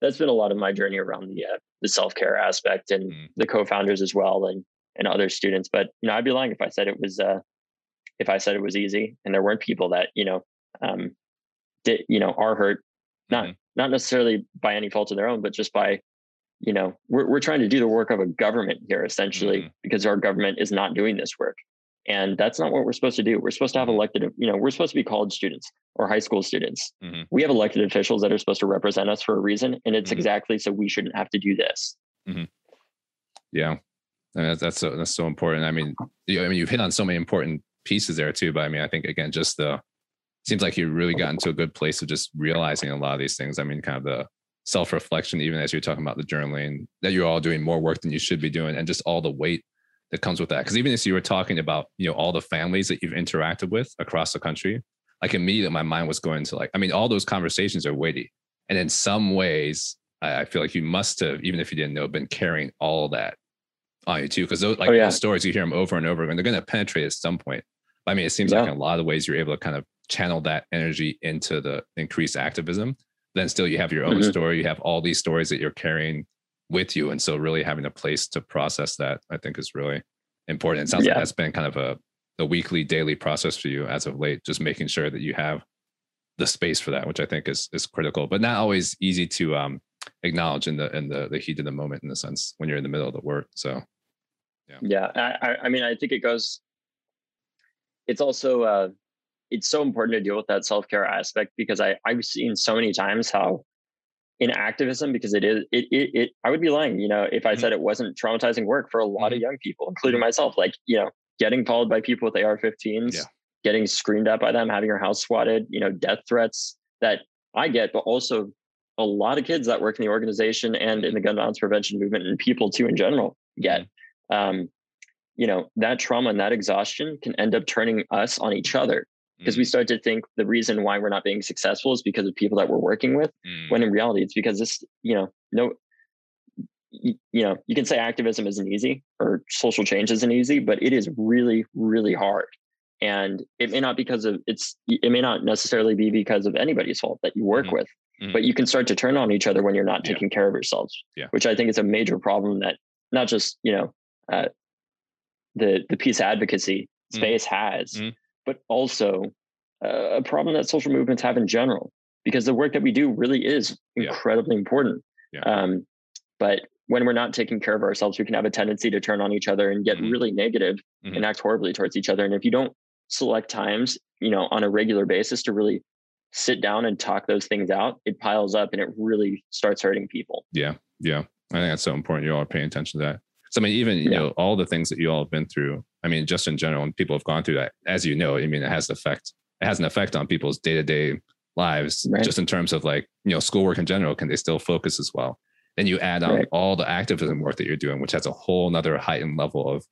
[0.00, 3.12] that's been a lot of my journey around the uh, the self care aspect and
[3.12, 3.28] mm.
[3.36, 4.64] the co-founders as well and
[4.96, 5.68] and other students.
[5.72, 7.40] But you know, I'd be lying if I said it was uh,
[8.18, 10.44] if I said it was easy and there weren't people that you know
[10.82, 11.12] um,
[11.84, 12.84] did you know are hurt
[13.30, 13.56] not mm.
[13.76, 16.00] not necessarily by any fault of their own, but just by
[16.60, 19.70] you know we're we're trying to do the work of a government here essentially mm.
[19.82, 21.56] because our government is not doing this work.
[22.08, 23.38] And that's not what we're supposed to do.
[23.38, 26.18] We're supposed to have elected, you know, we're supposed to be college students or high
[26.18, 26.92] school students.
[27.04, 27.22] Mm-hmm.
[27.30, 29.76] We have elected officials that are supposed to represent us for a reason.
[29.84, 30.18] And it's mm-hmm.
[30.18, 31.96] exactly so we shouldn't have to do this.
[32.28, 32.44] Mm-hmm.
[33.52, 33.76] Yeah.
[34.36, 35.64] I mean, that's so, that's so important.
[35.64, 35.94] I mean,
[36.26, 38.52] you, I mean, you've hit on so many important pieces there too.
[38.52, 39.80] But I mean, I think again, just the
[40.46, 43.18] seems like you really got into a good place of just realizing a lot of
[43.18, 43.58] these things.
[43.58, 44.26] I mean, kind of the
[44.64, 48.00] self reflection, even as you're talking about the journaling, that you're all doing more work
[48.00, 49.64] than you should be doing, and just all the weight
[50.10, 50.58] that comes with that.
[50.58, 53.70] Because even as you were talking about, you know, all the families that you've interacted
[53.70, 54.82] with across the country,
[55.22, 58.32] like immediately my mind was going to like, I mean, all those conversations are weighty.
[58.68, 61.94] And in some ways, I, I feel like you must have, even if you didn't
[61.94, 63.36] know, been carrying all that
[64.06, 64.44] on you too.
[64.44, 65.04] Because those like oh, yeah.
[65.04, 67.38] those stories, you hear them over and over, and they're going to penetrate at some
[67.38, 67.62] point.
[68.06, 68.60] I mean, it seems yeah.
[68.60, 71.60] like in a lot of ways you're able to kind of channel that energy into
[71.60, 72.96] the increased activism.
[73.34, 74.30] Then still you have your own mm-hmm.
[74.30, 74.58] story.
[74.58, 76.26] You have all these stories that you're carrying
[76.70, 77.10] with you.
[77.10, 80.02] And so really having a place to process that, I think is really
[80.48, 80.84] important.
[80.84, 81.12] It sounds yeah.
[81.12, 81.98] like that's been kind of a,
[82.38, 85.62] a weekly, daily process for you as of late, just making sure that you have
[86.38, 89.56] the space for that, which I think is is critical, but not always easy to
[89.56, 89.80] um,
[90.22, 92.78] acknowledge in the in the the heat of the moment in the sense when you're
[92.78, 93.48] in the middle of the work.
[93.54, 93.82] So
[94.68, 94.78] yeah.
[94.80, 95.36] Yeah.
[95.42, 96.60] I, I mean, I think it goes
[98.06, 98.88] it's also uh
[99.50, 102.92] it's so important to deal with that self-care aspect because I, I've seen so many
[102.92, 103.64] times how
[104.40, 107.46] in activism because it is it, it, it i would be lying you know if
[107.46, 107.60] i mm-hmm.
[107.60, 109.34] said it wasn't traumatizing work for a lot mm-hmm.
[109.34, 113.20] of young people including myself like you know getting followed by people with ar-15s yeah.
[113.62, 117.20] getting screamed at by them having your house swatted you know death threats that
[117.54, 118.50] i get but also
[118.98, 122.00] a lot of kids that work in the organization and in the gun violence prevention
[122.00, 123.82] movement and people too in general get
[124.32, 124.34] mm-hmm.
[124.34, 124.68] um,
[125.36, 129.06] you know that trauma and that exhaustion can end up turning us on each other
[129.40, 129.68] because we mm.
[129.68, 132.68] start to think the reason why we're not being successful is because of people that
[132.68, 133.70] we're working with mm.
[133.70, 135.72] when in reality it's because this you know no
[136.90, 140.80] you, you know you can say activism isn't easy or social change isn't easy but
[140.82, 142.46] it is really really hard
[143.00, 147.00] and it may not because of it's it may not necessarily be because of anybody's
[147.00, 147.96] fault that you work mm with mm
[148.34, 150.34] but you can start to turn on each other when you're not taking yeah.
[150.34, 151.24] care of yourselves yeah.
[151.30, 152.76] which i think is a major problem that
[153.12, 153.94] not just you know
[154.30, 154.44] uh,
[155.54, 157.16] the the peace advocacy mm.
[157.16, 158.12] space has mm
[158.50, 159.22] but also
[159.84, 161.92] uh, a problem that social movements have in general,
[162.24, 164.58] because the work that we do really is incredibly yeah.
[164.58, 165.04] important.
[165.32, 165.40] Yeah.
[165.42, 165.86] Um,
[166.40, 169.20] but when we're not taking care of ourselves, we can have a tendency to turn
[169.20, 170.10] on each other and get mm-hmm.
[170.10, 171.14] really negative mm-hmm.
[171.14, 172.24] and act horribly towards each other.
[172.24, 172.72] And if you don't
[173.06, 175.84] select times, you know, on a regular basis to really
[176.32, 180.08] sit down and talk those things out, it piles up and it really starts hurting
[180.08, 180.44] people.
[180.52, 180.74] Yeah.
[180.98, 181.22] Yeah.
[181.52, 182.26] I think that's so important.
[182.26, 183.20] You all are paying attention to that.
[183.50, 184.18] So I mean, even you yeah.
[184.18, 185.84] know, all the things that you all have been through.
[186.02, 188.46] I mean, just in general, and people have gone through that, as you know, I
[188.46, 189.34] mean, it has an effect.
[189.60, 191.20] It has an effect on people's day to day
[191.56, 192.22] lives, right.
[192.22, 194.14] just in terms of like you know, schoolwork in general.
[194.14, 195.38] Can they still focus as well?
[195.76, 196.48] Then you add on right.
[196.52, 199.84] all the activism work that you're doing, which has a whole nother heightened level of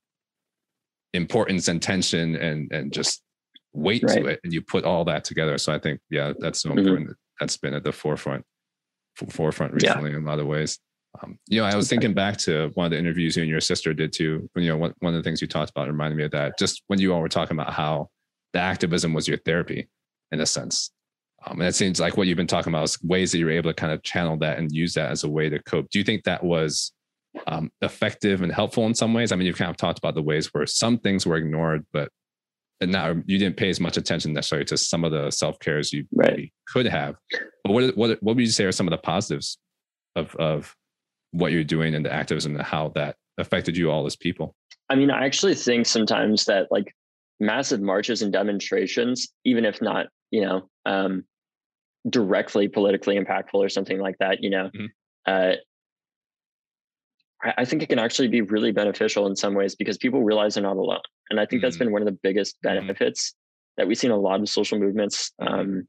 [1.15, 3.23] importance and tension and and just
[3.73, 4.19] weight right.
[4.19, 5.59] to it, and you put all that together.
[5.59, 6.79] So I think, yeah, that's so mm-hmm.
[6.79, 7.17] important.
[7.41, 8.45] That's been at the forefront
[9.31, 10.17] forefront recently yeah.
[10.17, 10.79] in a lot of ways.
[11.23, 13.61] Um, you know, I was thinking back to one of the interviews you and your
[13.61, 14.49] sister did too.
[14.55, 16.59] You know, one, one of the things you talked about reminded me of that.
[16.59, 18.09] Just when you all were talking about how
[18.53, 19.89] the activism was your therapy,
[20.33, 20.91] in a sense.
[21.47, 23.71] Um, and it seems like what you've been talking about is ways that you're able
[23.71, 25.89] to kind of channel that and use that as a way to cope.
[25.91, 26.93] Do you think that was
[27.47, 29.31] um, effective and helpful in some ways?
[29.31, 32.11] I mean, you've kind of talked about the ways where some things were ignored, but
[32.81, 36.07] now you didn't pay as much attention necessarily to some of the self cares you
[36.13, 36.53] right.
[36.69, 37.17] could have.
[37.65, 39.59] But what what what would you say are some of the positives
[40.17, 40.75] of of
[41.33, 44.55] what you're doing and the activism and how that affected you all as people?
[44.89, 46.95] I mean, I actually think sometimes that like
[47.41, 51.25] massive marches and demonstrations, even if not, you know, um,
[52.09, 54.87] directly politically impactful or something like that, you know, mm-hmm.
[55.27, 55.55] uh,
[57.43, 60.55] I, I think it can actually be really beneficial in some ways because people realize
[60.55, 61.01] they're not alone.
[61.31, 61.67] And I think mm-hmm.
[61.67, 62.87] that's been one of the biggest mm-hmm.
[62.87, 63.35] benefits
[63.77, 65.87] that we've seen a lot of social movements um,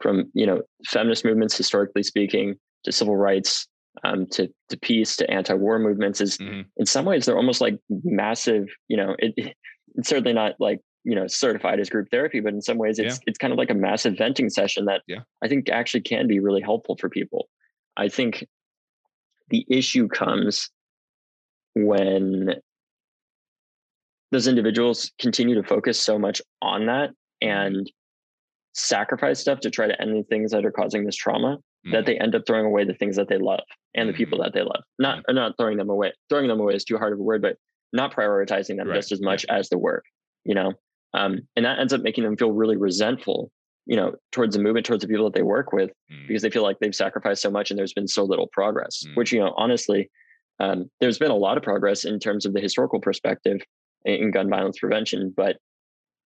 [0.00, 3.66] from, you know, feminist movements, historically speaking, to civil rights,
[4.04, 6.62] um, to, to peace, to anti-war movements is mm-hmm.
[6.76, 9.54] in some ways, they're almost like massive, you know, it,
[9.94, 13.16] it's certainly not like you know certified as group therapy but in some ways it's
[13.16, 13.24] yeah.
[13.26, 15.18] it's kind of like a massive venting session that yeah.
[15.42, 17.48] i think actually can be really helpful for people
[17.96, 18.46] i think
[19.48, 20.70] the issue comes
[21.74, 22.54] when
[24.30, 27.10] those individuals continue to focus so much on that
[27.42, 27.48] mm-hmm.
[27.48, 27.92] and
[28.74, 31.92] sacrifice stuff to try to end the things that are causing this trauma mm-hmm.
[31.92, 33.60] that they end up throwing away the things that they love
[33.94, 34.44] and the people mm-hmm.
[34.44, 37.18] that they love not not throwing them away throwing them away is too hard of
[37.18, 37.56] a word but
[37.92, 38.96] not prioritizing them right.
[38.96, 40.04] just as much as the work
[40.44, 40.72] you know
[41.14, 43.50] um, and that ends up making them feel really resentful
[43.86, 46.26] you know towards the movement towards the people that they work with mm.
[46.26, 49.16] because they feel like they've sacrificed so much and there's been so little progress mm.
[49.16, 50.10] which you know honestly
[50.60, 53.60] um, there's been a lot of progress in terms of the historical perspective
[54.04, 55.56] in, in gun violence prevention but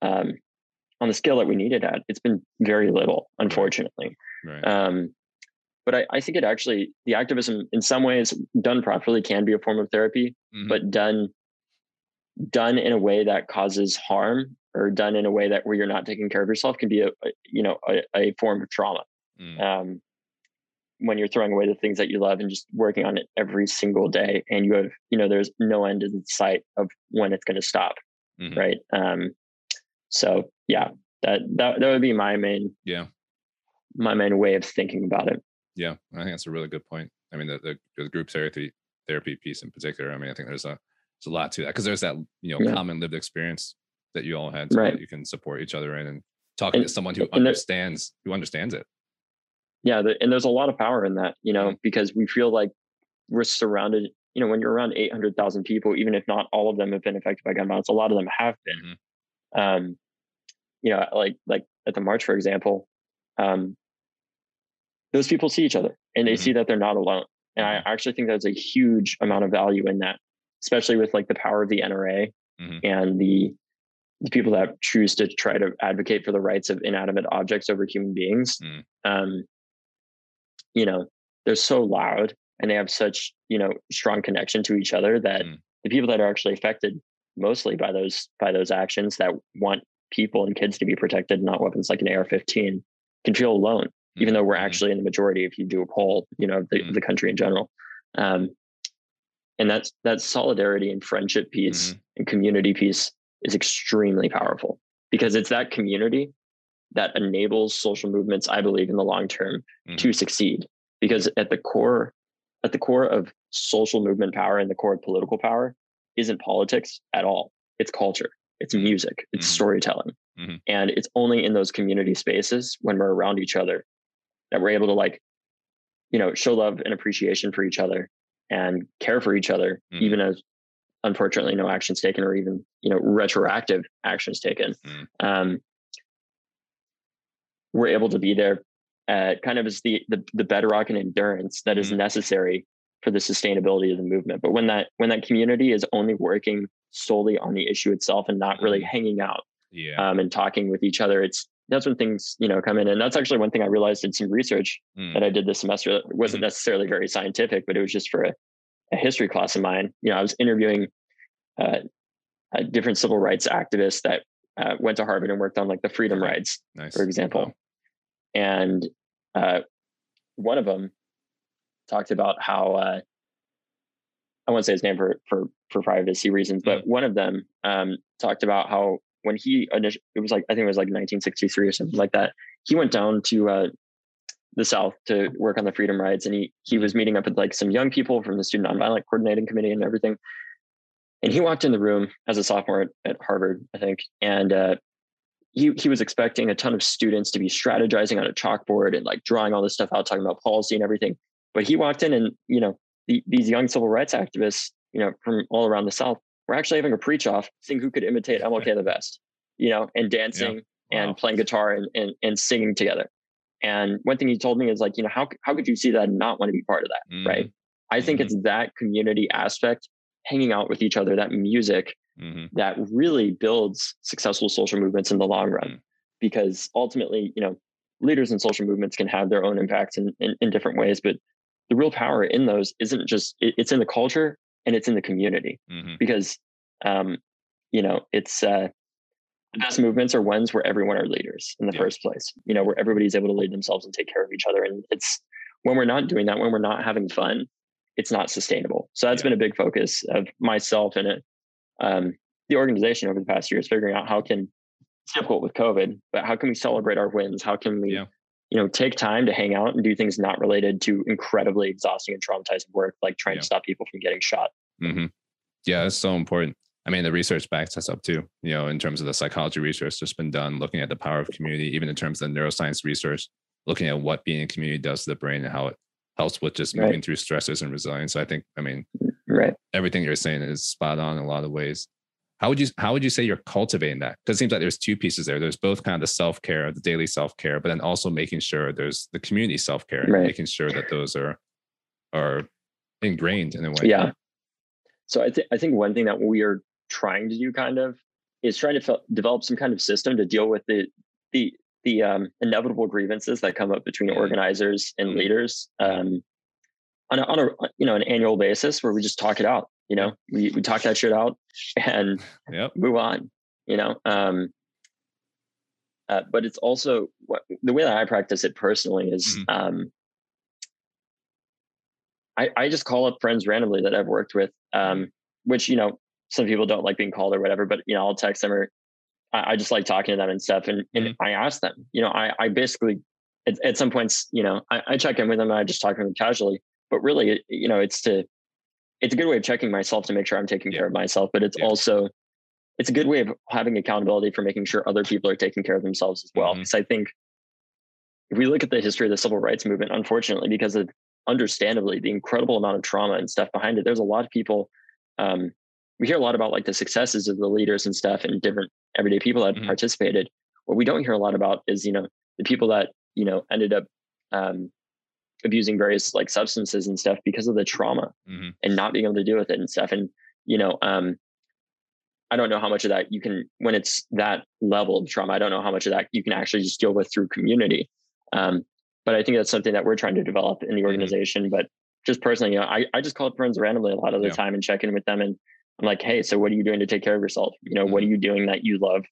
[0.02, 0.34] um,
[1.00, 4.66] on the scale that we needed at it's been very little unfortunately right.
[4.66, 5.14] um,
[5.86, 9.54] but I, I, think it actually the activism in some ways done properly can be
[9.54, 10.68] a form of therapy mm-hmm.
[10.68, 11.28] but done
[12.50, 15.86] done in a way that causes harm or done in a way that where you're
[15.86, 18.68] not taking care of yourself can be a, a you know a, a, form of
[18.68, 19.04] trauma
[19.40, 19.60] mm.
[19.62, 20.02] um,
[20.98, 23.66] when you're throwing away the things that you love and just working on it every
[23.66, 27.44] single day and you have you know there's no end in sight of when it's
[27.44, 27.94] going to stop
[28.40, 28.58] mm-hmm.
[28.58, 29.30] right um,
[30.08, 30.88] so yeah
[31.22, 33.06] that that that would be my main yeah
[33.94, 35.42] my main way of thinking about it
[35.76, 38.72] yeah i think that's a really good point i mean the, the, the group therapy
[39.06, 40.78] therapy piece in particular i mean i think there's a
[41.18, 42.74] there's a lot to that because there's that you know yeah.
[42.74, 43.76] common lived experience
[44.14, 44.98] that you all had so right.
[44.98, 46.22] you can support each other in and
[46.58, 48.86] talking and, to someone who understands who understands it
[49.84, 51.76] yeah the, and there's a lot of power in that you know mm-hmm.
[51.82, 52.70] because we feel like
[53.28, 56.92] we're surrounded you know when you're around 800000 people even if not all of them
[56.92, 58.96] have been affected by gun violence a lot of them have been
[59.56, 59.60] mm-hmm.
[59.60, 59.98] um
[60.82, 62.88] you know like like at the march for example
[63.38, 63.76] um
[65.16, 66.42] those people see each other and they mm-hmm.
[66.42, 67.24] see that they're not alone
[67.56, 67.88] and i mm-hmm.
[67.88, 70.18] actually think there's a huge amount of value in that
[70.62, 72.78] especially with like the power of the nra mm-hmm.
[72.82, 73.54] and the
[74.20, 77.84] the people that choose to try to advocate for the rights of inanimate objects over
[77.84, 78.82] human beings mm.
[79.04, 79.44] um,
[80.74, 81.06] you know
[81.44, 85.42] they're so loud and they have such you know strong connection to each other that
[85.42, 85.56] mm.
[85.84, 87.00] the people that are actually affected
[87.36, 91.60] mostly by those by those actions that want people and kids to be protected not
[91.60, 92.82] weapons like an ar-15
[93.24, 93.86] can feel alone
[94.18, 94.64] even though we're mm-hmm.
[94.64, 96.94] actually in the majority if you do a poll you know the, mm.
[96.94, 97.70] the country in general
[98.18, 98.50] um,
[99.58, 101.98] and that's that solidarity and friendship piece mm-hmm.
[102.16, 104.78] and community piece is extremely powerful
[105.10, 106.30] because it's that community
[106.92, 109.96] that enables social movements i believe in the long term mm-hmm.
[109.96, 110.66] to succeed
[111.00, 112.12] because at the core
[112.64, 115.74] at the core of social movement power and the core of political power
[116.16, 118.84] isn't politics at all it's culture it's mm-hmm.
[118.84, 119.54] music it's mm-hmm.
[119.54, 120.56] storytelling mm-hmm.
[120.66, 123.84] and it's only in those community spaces when we're around each other
[124.50, 125.20] that we're able to like
[126.10, 128.08] you know show love and appreciation for each other
[128.50, 130.04] and care for each other mm-hmm.
[130.04, 130.40] even as
[131.04, 135.06] unfortunately no actions taken or even you know retroactive actions taken mm.
[135.20, 135.58] um,
[137.72, 138.62] we're able to be there
[139.08, 141.96] at kind of as the, the, the bedrock and endurance that is mm.
[141.96, 142.66] necessary
[143.02, 146.66] for the sustainability of the movement but when that when that community is only working
[146.90, 148.86] solely on the issue itself and not really mm.
[148.86, 149.94] hanging out yeah.
[149.96, 153.00] um, and talking with each other it's that's when things you know come in and
[153.00, 155.12] that's actually one thing i realized in some research mm.
[155.14, 156.46] that i did this semester that wasn't mm-hmm.
[156.46, 158.32] necessarily very scientific but it was just for a,
[158.92, 160.86] a history class of mine you know i was interviewing
[161.60, 161.78] uh,
[162.56, 164.22] uh, different civil rights activists that
[164.56, 166.96] uh, went to Harvard and worked on like the freedom rides, nice.
[166.96, 167.46] for example.
[167.46, 167.52] Wow.
[168.34, 168.86] And
[169.34, 169.60] uh,
[170.36, 170.92] one of them
[171.88, 173.00] talked about how uh,
[174.46, 176.86] I won't say his name for for for privacy reasons, but mm.
[176.86, 180.62] one of them um, talked about how when he initially, it was like I think
[180.62, 182.32] it was like 1963 or something like that.
[182.62, 183.66] He went down to uh,
[184.54, 187.36] the South to work on the freedom rides, and he he was meeting up with
[187.36, 190.16] like some young people from the Student Nonviolent Coordinating Committee and everything.
[191.24, 194.52] And he walked in the room as a sophomore at, at Harvard, I think, and
[194.52, 194.76] uh,
[195.54, 199.04] he he was expecting a ton of students to be strategizing on a chalkboard and
[199.04, 201.16] like drawing all this stuff out, talking about policy and everything.
[201.52, 205.12] But he walked in, and you know, the, these young civil rights activists, you know,
[205.24, 208.42] from all around the South, were actually having a preach off, seeing who could imitate
[208.42, 209.20] MLK the best,
[209.58, 211.02] you know, and dancing yeah.
[211.02, 211.08] wow.
[211.08, 213.10] and playing guitar and, and and singing together.
[213.62, 215.90] And one thing he told me is like, you know, how how could you see
[215.92, 217.26] that and not want to be part of that, mm-hmm.
[217.26, 217.52] right?
[217.90, 218.26] I think mm-hmm.
[218.26, 219.88] it's that community aspect
[220.24, 222.46] hanging out with each other, that music mm-hmm.
[222.52, 225.68] that really builds successful social movements in the long run.
[225.68, 225.76] Mm-hmm.
[226.20, 227.58] Because ultimately, you know,
[228.00, 231.16] leaders in social movements can have their own impacts in, in, in different ways, but
[231.68, 234.94] the real power in those isn't just it, it's in the culture and it's in
[234.94, 235.94] the community mm-hmm.
[235.98, 236.38] because
[236.84, 237.16] um,
[237.72, 238.68] you know it's uh,
[239.52, 241.80] the best movements are ones where everyone are leaders in the yeah.
[241.80, 242.32] first place.
[242.44, 244.84] You know where everybody's able to lead themselves and take care of each other, and
[244.90, 245.20] it's
[245.62, 247.46] when we're not doing that, when we're not having fun,
[247.96, 248.88] it's not sustainable.
[248.92, 249.30] So that's yeah.
[249.30, 251.24] been a big focus of myself and it,
[251.80, 252.14] um,
[252.48, 254.48] the organization over the past years, figuring out how can
[255.04, 257.42] it's difficult with COVID, but how can we celebrate our wins?
[257.42, 258.04] How can we, yeah.
[258.50, 262.14] You know, take time to hang out and do things not related to incredibly exhausting
[262.14, 263.40] and traumatizing work, like trying yeah.
[263.40, 264.50] to stop people from getting shot.
[264.82, 265.06] Mm-hmm.
[265.66, 266.56] Yeah, that's so important.
[266.86, 268.28] I mean, the research backs us up too.
[268.42, 271.18] You know, in terms of the psychology research that's been done, looking at the power
[271.18, 273.28] of community, even in terms of the neuroscience research,
[273.66, 275.76] looking at what being in community does to the brain and how it
[276.16, 277.04] helps with just moving right.
[277.04, 278.12] through stressors and resilience.
[278.12, 278.86] So I think, I mean,
[279.26, 281.88] right, everything you're saying is spot on in a lot of ways
[282.38, 284.78] how would you how would you say you're cultivating that because it seems like there's
[284.78, 288.10] two pieces there there's both kind of the self-care the daily self-care but then also
[288.10, 290.22] making sure there's the community self-care right.
[290.22, 291.38] making sure that those are
[292.12, 292.42] are
[293.02, 294.10] ingrained in a way yeah
[295.06, 297.96] so i think i think one thing that we are trying to do kind of
[298.42, 300.86] is trying to fe- develop some kind of system to deal with the
[301.32, 301.52] the
[301.84, 304.18] the um, inevitable grievances that come up between mm-hmm.
[304.18, 305.18] organizers and mm-hmm.
[305.18, 306.20] leaders um,
[307.12, 307.46] on a, on a
[307.78, 310.62] you know an annual basis where we just talk it out you know we, we
[310.62, 311.36] talk that shit out
[311.76, 312.20] and
[312.50, 312.72] yep.
[312.76, 313.30] move on
[313.66, 314.48] you know um
[316.08, 319.44] uh, but it's also what the way that i practice it personally is mm-hmm.
[319.48, 319.92] um
[322.36, 325.10] I, I just call up friends randomly that I've worked with, um,
[325.44, 328.14] which you know some people don't like being called or whatever, but you know I'll
[328.14, 328.70] text them or
[329.32, 331.22] I, I just like talking to them and stuff, and and mm-hmm.
[331.22, 333.00] I ask them, you know, I I basically
[333.46, 335.80] at, at some points, you know, I, I check in with them and I just
[335.80, 338.24] talk to them casually, but really, you know, it's to
[339.00, 340.78] it's a good way of checking myself to make sure I'm taking yeah.
[340.78, 341.66] care of myself, but it's yeah.
[341.66, 342.08] also
[342.78, 345.76] it's a good way of having accountability for making sure other people are taking care
[345.76, 346.54] of themselves as well.
[346.54, 346.82] Because mm-hmm.
[346.82, 347.08] I think
[348.30, 350.90] if we look at the history of the civil rights movement, unfortunately, because of
[351.26, 354.68] understandably the incredible amount of trauma and stuff behind it, there's a lot of people.
[355.18, 355.52] Um,
[355.98, 358.70] we hear a lot about like the successes of the leaders and stuff and different
[358.98, 359.66] everyday people that mm-hmm.
[359.66, 360.28] participated.
[360.66, 362.06] What we don't hear a lot about is you know
[362.38, 363.84] the people that you know ended up
[364.32, 364.70] um,
[365.46, 368.50] abusing various like substances and stuff because of the trauma mm-hmm.
[368.62, 369.92] and not being able to deal with it and stuff.
[369.92, 370.10] And
[370.44, 371.16] you know, um,
[372.30, 375.32] I don't know how much of that you can when it's that level of trauma.
[375.32, 377.88] I don't know how much of that you can actually just deal with through community.
[378.32, 378.64] Um,
[379.04, 380.86] but I think that's something that we're trying to develop in the mm-hmm.
[380.86, 381.44] organization.
[381.44, 381.50] Mm-hmm.
[381.50, 381.66] But
[382.04, 384.28] just personally, you know, I, I just call up friends randomly a lot of the
[384.28, 384.34] yeah.
[384.34, 385.20] time and check in with them.
[385.20, 385.36] And
[385.78, 387.54] I'm like, hey, so what are you doing to take care of yourself?
[387.62, 387.92] You know, mm-hmm.
[387.92, 389.04] what are you doing that you love,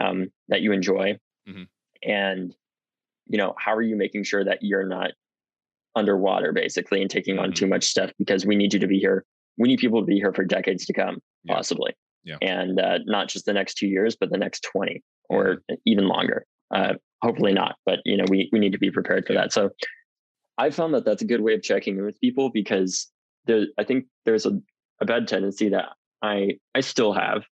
[0.00, 1.18] um, that you enjoy?
[1.48, 1.62] Mm-hmm.
[2.02, 2.54] And,
[3.28, 5.12] you know, how are you making sure that you're not
[5.96, 7.74] underwater basically and taking on too mm-hmm.
[7.74, 9.24] much stuff because we need you to be here.
[9.58, 11.54] We need people to be here for decades to come, yeah.
[11.54, 11.94] possibly.
[12.24, 12.36] Yeah.
[12.42, 15.74] And uh, not just the next two years, but the next 20 or mm-hmm.
[15.86, 16.44] even longer.
[16.74, 19.52] Uh, hopefully not, but you know, we, we need to be prepared for that.
[19.52, 19.70] So
[20.58, 23.10] I found that that's a good way of checking in with people because
[23.46, 24.58] there, I think there's a,
[25.00, 25.90] a bad tendency that
[26.22, 27.44] I, I still have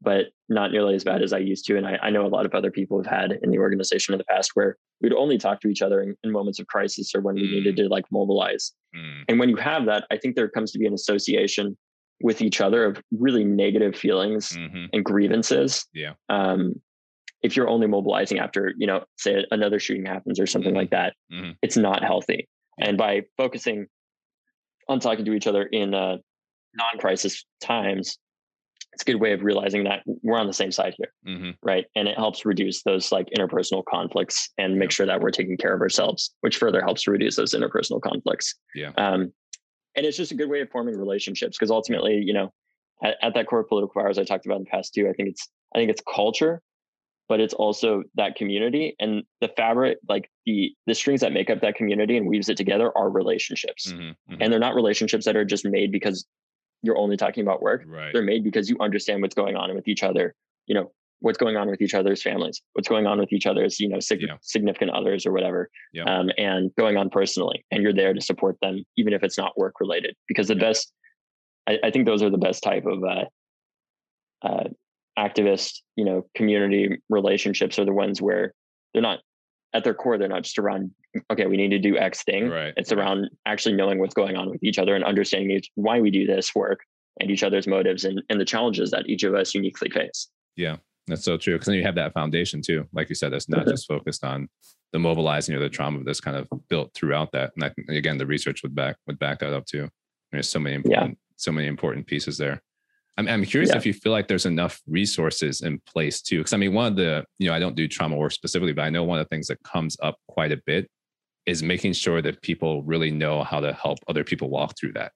[0.00, 1.76] but not nearly as bad as I used to.
[1.76, 4.18] And I, I, know a lot of other people have had in the organization in
[4.18, 7.20] the past where we'd only talk to each other in, in moments of crisis or
[7.20, 7.78] when we needed mm.
[7.78, 8.72] to like mobilize.
[8.94, 9.24] Mm.
[9.28, 11.76] And when you have that, I think there comes to be an association
[12.22, 14.86] with each other of really negative feelings mm-hmm.
[14.92, 15.86] and grievances.
[15.92, 16.12] Yeah.
[16.28, 16.74] Um,
[17.42, 20.78] if you're only mobilizing after, you know, say another shooting happens or something mm-hmm.
[20.78, 21.52] like that, mm-hmm.
[21.62, 22.48] it's not healthy.
[22.80, 23.86] And by focusing
[24.88, 26.16] on talking to each other in uh,
[26.74, 28.18] non-crisis times,
[28.94, 31.50] it's a good way of realizing that we're on the same side here mm-hmm.
[31.62, 34.94] right and it helps reduce those like interpersonal conflicts and make yeah.
[34.94, 38.54] sure that we're taking care of ourselves which further helps to reduce those interpersonal conflicts
[38.74, 39.32] yeah um,
[39.96, 42.52] and it's just a good way of forming relationships because ultimately you know
[43.02, 45.28] at, at, that core political powers i talked about in the past too i think
[45.28, 46.62] it's i think it's culture
[47.28, 51.60] but it's also that community and the fabric like the the strings that make up
[51.60, 54.36] that community and weaves it together are relationships mm-hmm, mm-hmm.
[54.40, 56.24] and they're not relationships that are just made because
[56.84, 57.84] you're only talking about work.
[57.86, 58.12] Right.
[58.12, 60.34] They're made because you understand what's going on with each other.
[60.66, 63.80] You know, what's going on with each other's families, what's going on with each other's,
[63.80, 64.36] you know, sig- yeah.
[64.42, 66.04] significant others or whatever, yeah.
[66.04, 67.64] um, and going on personally.
[67.70, 70.14] And you're there to support them, even if it's not work related.
[70.28, 70.60] Because the yeah.
[70.60, 70.92] best,
[71.66, 73.24] I, I, think those are the best type of uh,
[74.46, 74.64] uh,
[75.18, 78.52] activist, you know, community relationships are the ones where
[78.92, 79.20] they're not
[79.74, 80.92] at their core, they're not just around,
[81.30, 82.48] okay, we need to do X thing.
[82.48, 82.72] Right.
[82.76, 86.10] It's around actually knowing what's going on with each other and understanding each, why we
[86.10, 86.80] do this work
[87.20, 90.28] and each other's motives and, and the challenges that each of us uniquely face.
[90.56, 91.54] Yeah, that's so true.
[91.54, 92.86] Because then you have that foundation too.
[92.92, 93.70] Like you said, that's not mm-hmm.
[93.70, 94.48] just focused on
[94.92, 97.52] the mobilizing or the trauma that's kind of built throughout that.
[97.56, 99.88] And I again, the research would back would back that up too.
[100.30, 101.34] There's so many important, yeah.
[101.36, 102.62] so many important pieces there.
[103.16, 103.76] I'm, I'm curious yeah.
[103.76, 106.38] if you feel like there's enough resources in place too.
[106.38, 108.82] Because I mean, one of the, you know, I don't do trauma work specifically, but
[108.82, 110.88] I know one of the things that comes up quite a bit
[111.46, 115.12] is making sure that people really know how to help other people walk through that.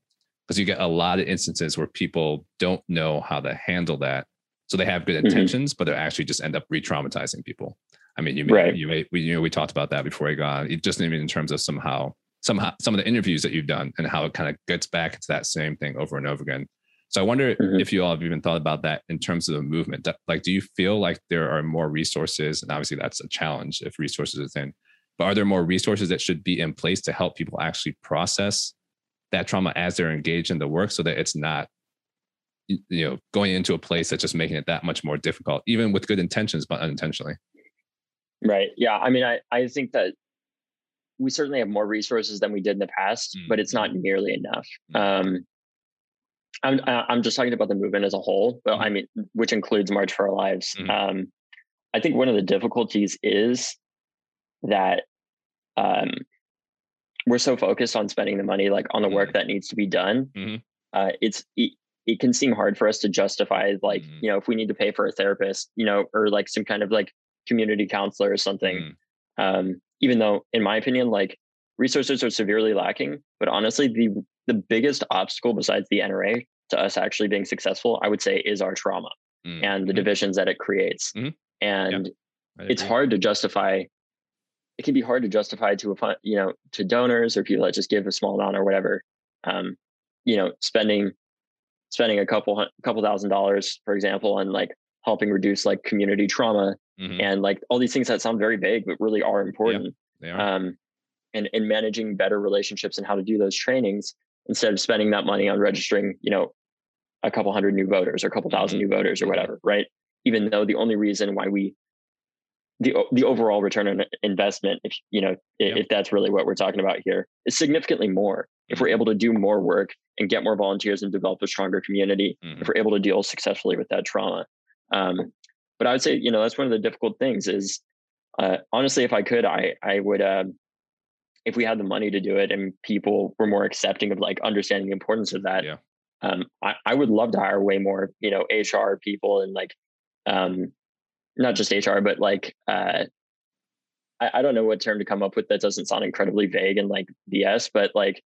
[0.47, 4.27] Because you get a lot of instances where people don't know how to handle that.
[4.69, 5.27] So they have good mm-hmm.
[5.27, 5.85] intentions, mm-hmm.
[5.85, 7.77] but they actually just end up re traumatizing people.
[8.17, 8.77] I mean, you may, right.
[8.77, 10.71] you may, we, you know, we talked about that before I got on.
[10.71, 13.93] It just even in terms of somehow, somehow, some of the interviews that you've done
[13.97, 16.67] and how it kind of gets back to that same thing over and over again.
[17.11, 17.81] So I wonder mm-hmm.
[17.81, 20.07] if you all have even thought about that in terms of the movement.
[20.27, 22.63] Like, do you feel like there are more resources?
[22.63, 24.75] And obviously, that's a challenge if resources are thin.
[25.17, 28.75] But are there more resources that should be in place to help people actually process
[29.33, 31.69] that trauma as they're engaged in the work, so that it's not,
[32.67, 35.93] you know, going into a place that's just making it that much more difficult, even
[35.93, 37.35] with good intentions, but unintentionally.
[38.45, 38.69] Right.
[38.77, 38.97] Yeah.
[38.97, 40.15] I mean, I I think that
[41.19, 43.49] we certainly have more resources than we did in the past, mm-hmm.
[43.49, 44.69] but it's not nearly enough.
[44.95, 45.29] Mm-hmm.
[45.29, 45.47] Um,
[46.63, 48.83] I'm I'm just talking about the movement as a whole, but mm-hmm.
[48.83, 50.75] I mean, which includes March for Our Lives.
[50.79, 50.91] Mm-hmm.
[50.91, 51.33] Um,
[51.95, 53.77] I think one of the difficulties is
[54.63, 55.05] that
[55.77, 56.11] um,
[57.27, 59.39] we're so focused on spending the money like on the work mm-hmm.
[59.39, 60.31] that needs to be done.
[60.37, 60.57] Mm-hmm.
[60.93, 61.73] Uh, it's it,
[62.07, 64.19] it, can seem hard for us to justify like mm-hmm.
[64.23, 66.65] you know if we need to pay for a therapist, you know, or like some
[66.65, 67.13] kind of like
[67.47, 68.77] community counselor or something.
[68.77, 69.43] Mm-hmm.
[69.43, 71.39] Um, even though, in my opinion, like
[71.77, 76.97] resources are severely lacking, but honestly, the the biggest obstacle besides the NRA to us
[76.97, 79.11] actually being successful, I would say, is our trauma
[79.47, 79.65] mm-hmm.
[79.65, 79.97] and the mm-hmm.
[79.97, 81.13] divisions that it creates.
[81.13, 81.29] Mm-hmm.
[81.61, 82.11] And
[82.59, 83.85] it's hard to justify.
[84.79, 87.75] It can be hard to justify to a you know to donors or people that
[87.75, 89.03] just give a small amount or whatever.
[89.45, 89.77] Um,
[90.25, 91.13] you know, spending
[91.91, 94.71] spending a couple couple thousand dollars, for example, on like
[95.05, 97.21] helping reduce like community trauma mm-hmm.
[97.21, 99.95] and like all these things that sound very vague but really are important.
[100.21, 100.57] Yeah, are.
[100.57, 100.79] Um,
[101.35, 104.15] and and managing better relationships and how to do those trainings
[104.49, 106.53] instead of spending that money on registering, you know,
[107.23, 108.89] a couple hundred new voters or a couple 1000 mm-hmm.
[108.89, 109.31] new voters or mm-hmm.
[109.31, 109.87] whatever, right?
[110.25, 111.75] Even though the only reason why we
[112.81, 116.55] the the overall return on investment, if you know, if, if that's really what we're
[116.55, 118.47] talking about here, is significantly more.
[118.69, 118.93] If we're mm-hmm.
[118.93, 122.63] able to do more work and get more volunteers and develop a stronger community, mm-hmm.
[122.63, 124.47] if we're able to deal successfully with that trauma.
[124.93, 125.33] Um,
[125.79, 127.49] but I would say, you know, that's one of the difficult things.
[127.49, 127.81] Is
[128.39, 130.45] uh, honestly, if I could, I I would uh,
[131.49, 134.39] if we had the money to do it and people were more accepting of like
[134.43, 135.77] understanding the importance of that, yeah.
[136.23, 139.75] um, I, I would love to hire way more, you know, HR people and like,
[140.27, 140.73] um,
[141.39, 143.05] not just HR, but like, uh,
[144.21, 146.77] I, I don't know what term to come up with that doesn't sound incredibly vague
[146.77, 148.23] and like BS, but like,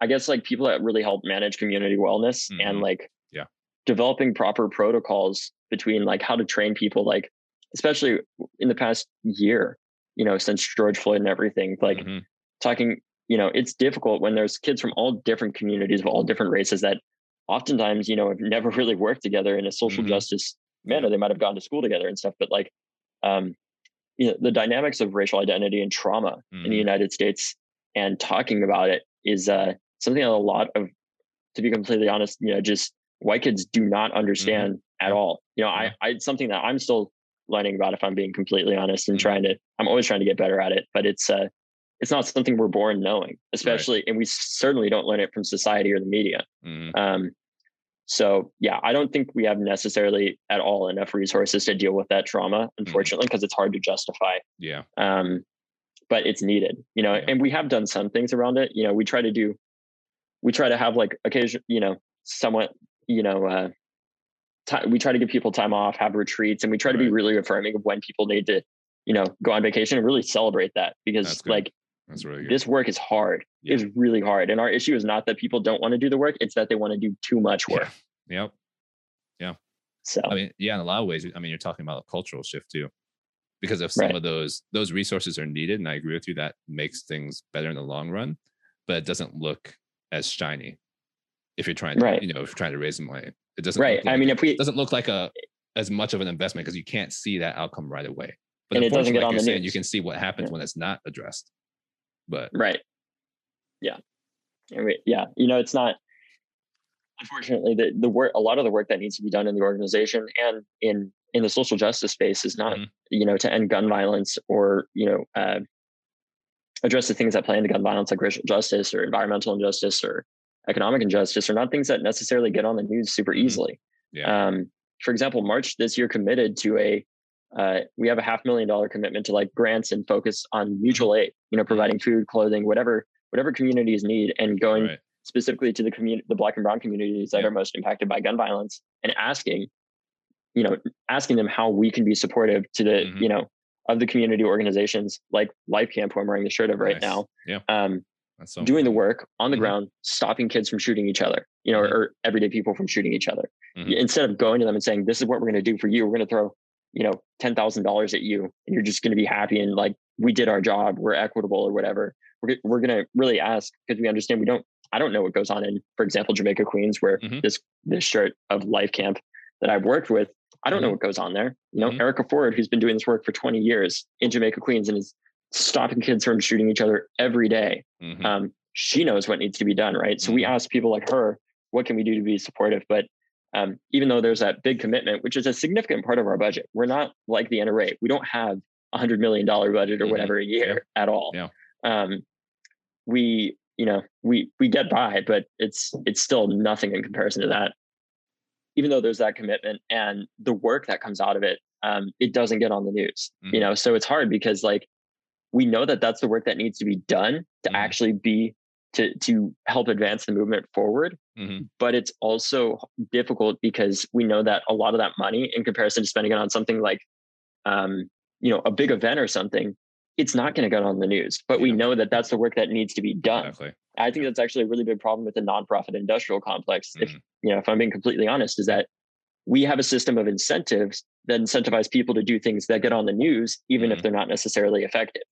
[0.00, 2.60] I guess like people that really help manage community wellness mm-hmm.
[2.60, 3.44] and like, yeah,
[3.86, 7.30] developing proper protocols between like how to train people, like
[7.74, 8.20] especially
[8.60, 9.78] in the past year,
[10.16, 12.18] you know, since George Floyd and everything, like mm-hmm.
[12.60, 16.52] talking, you know, it's difficult when there's kids from all different communities of all different
[16.52, 16.98] races that
[17.48, 20.10] oftentimes, you know, have never really worked together in a social mm-hmm.
[20.10, 21.10] justice manner.
[21.10, 22.72] They might have gone to school together and stuff, but like,
[23.22, 23.54] um,
[24.16, 26.56] you know, the dynamics of racial identity and trauma mm-hmm.
[26.56, 26.78] in the mm-hmm.
[26.78, 27.56] United States
[27.94, 30.88] and talking about it is uh, something that a lot of,
[31.54, 34.18] to be completely honest, you know, just white kids do not mm-hmm.
[34.18, 35.40] understand at all.
[35.56, 37.10] You know, I, I, it's something that I'm still
[37.50, 39.22] learning about if I'm being completely honest and mm-hmm.
[39.22, 41.48] trying to I'm always trying to get better at it but it's uh
[42.00, 44.04] it's not something we're born knowing especially right.
[44.08, 46.96] and we certainly don't learn it from society or the media mm-hmm.
[46.98, 47.30] um
[48.06, 52.08] so yeah I don't think we have necessarily at all enough resources to deal with
[52.08, 52.84] that trauma mm-hmm.
[52.86, 53.46] unfortunately because mm-hmm.
[53.46, 55.44] it's hard to justify yeah um
[56.08, 57.24] but it's needed you know yeah.
[57.28, 59.54] and we have done some things around it you know we try to do
[60.42, 62.72] we try to have like occasion you know somewhat
[63.06, 63.68] you know uh
[64.88, 67.36] we try to give people time off, have retreats, and we try to be really
[67.36, 68.62] affirming of when people need to,
[69.04, 71.72] you know, go on vacation and really celebrate that because like
[72.08, 72.50] that's really good.
[72.50, 73.44] this work is hard.
[73.62, 73.74] Yeah.
[73.74, 74.50] It's really hard.
[74.50, 76.68] And our issue is not that people don't want to do the work, it's that
[76.68, 77.88] they want to do too much work.
[78.28, 78.42] Yeah.
[78.42, 78.52] Yep.
[79.40, 79.54] Yeah.
[80.02, 82.10] So I mean, yeah, in a lot of ways, I mean, you're talking about a
[82.10, 82.88] cultural shift too.
[83.60, 84.16] Because if some right.
[84.16, 87.68] of those those resources are needed, and I agree with you, that makes things better
[87.68, 88.38] in the long run,
[88.86, 89.74] but it doesn't look
[90.12, 90.78] as shiny
[91.56, 92.22] if you're trying to, right.
[92.22, 93.32] you know, if you're trying to raise money.
[93.60, 94.02] It doesn't right.
[94.02, 95.30] Like, I mean, if we doesn't look like a
[95.76, 98.34] as much of an investment because you can't see that outcome right away.
[98.70, 100.52] But and it doesn't get like on the saying, You can see what happens yeah.
[100.52, 101.50] when it's not addressed.
[102.26, 102.80] But right,
[103.82, 103.98] yeah,
[105.04, 105.26] yeah.
[105.36, 105.96] You know, it's not.
[107.20, 109.54] Unfortunately, the the work, a lot of the work that needs to be done in
[109.54, 112.84] the organization and in in the social justice space is not, mm-hmm.
[113.10, 115.60] you know, to end gun violence or you know, uh,
[116.82, 120.24] address the things that play into gun violence like racial justice or environmental injustice or
[120.68, 123.46] economic injustice are not things that necessarily get on the news super mm-hmm.
[123.46, 123.80] easily.
[124.12, 124.46] Yeah.
[124.46, 127.04] Um, for example, March this year committed to a
[127.56, 131.16] uh, we have a half million dollar commitment to like grants and focus on mutual
[131.16, 131.32] aid.
[131.50, 131.68] You know, mm-hmm.
[131.68, 134.98] providing food, clothing, whatever whatever communities need, and going right.
[135.22, 137.48] specifically to the community, the black and brown communities that Yeah.
[137.48, 139.66] are most impacted by gun violence, and asking,
[140.54, 140.76] you know,
[141.08, 143.20] asking them how we can be supportive to the, Mhm.
[143.20, 143.48] you know,
[143.88, 147.02] of the community organizations like Life Camp, who I'm wearing the shirt of right Nice.
[147.02, 147.26] now.
[147.46, 147.60] Yeah.
[147.68, 148.04] Um,
[148.46, 149.60] so doing the work on the Mhm.
[149.60, 151.90] ground, stopping kids from shooting each other, you know, Mhm.
[151.90, 153.48] or, or everyday people from shooting each other.
[153.76, 153.94] Mhm.
[153.96, 155.88] Instead of going to them and saying, "This is what we're going to do for
[155.88, 156.04] you.
[156.06, 156.54] We're going to throw,
[156.92, 159.74] you know, ten thousand dollars at you, and you're just going to be happy and
[159.74, 160.98] like we did our job.
[160.98, 164.64] We're equitable or whatever." We're we're going to really ask because we understand we don't.
[164.92, 167.42] I don't know what goes on in, for example, Jamaica Queens, where Mhm.
[167.42, 169.18] this this shirt of Life Camp
[169.60, 170.30] that I've worked with.
[170.64, 170.92] I don't know Mhm.
[170.92, 171.54] what goes on there.
[171.72, 172.00] You know, Mhm.
[172.00, 175.14] Erica Ford, who's been doing this work for 20 years in Jamaica Queens and is
[175.52, 178.24] stopping kids from shooting each other every day Mhm.
[178.24, 180.20] um, she knows what needs to be done, right?
[180.20, 180.52] So we Mm-hmm.
[180.52, 181.38] ask people like her,
[181.72, 182.82] what can we do to be supportive?
[182.88, 183.06] But
[183.52, 186.68] um, even though there's that big commitment, which is a significant part of our budget,
[186.72, 187.96] we're not like the NRA.
[188.00, 188.58] We don't have
[188.92, 190.10] a hundred million dollar budget or Mhm.
[190.12, 191.32] whatever a year at all.
[191.34, 191.48] Yeah.
[191.82, 192.24] Um,
[193.06, 197.48] we, you know, we we get by, but it's it's still nothing in comparison to
[197.48, 197.72] that.
[198.76, 202.32] Even though there's that commitment and the work that comes out of it, um, it
[202.32, 203.32] doesn't get on the news.
[203.42, 204.86] You know, so it's hard because like
[205.52, 207.74] we know that that's the work that needs to be done to Mhm.
[207.74, 208.54] actually be
[208.92, 211.68] to to help advance the movement forward Mhm.
[211.78, 212.78] but it's also
[213.12, 216.38] difficult because we know that a lot of that money in comparison to spending it
[216.38, 217.00] on something like
[217.66, 218.08] um
[218.40, 219.76] you know a big event or something
[220.16, 222.54] it's not going to get on the news but we know that that's the work
[222.56, 223.72] that needs to be done Exactly.
[223.98, 227.20] i think that's actually a really big problem with the nonprofit industrial complex if Mhm.
[227.42, 228.86] you know if i'm being completely honest is that
[229.46, 233.06] we have a system of incentives that incentivize people to do things that get on
[233.06, 233.92] the news even Mhm.
[233.94, 235.22] if they're not necessarily effective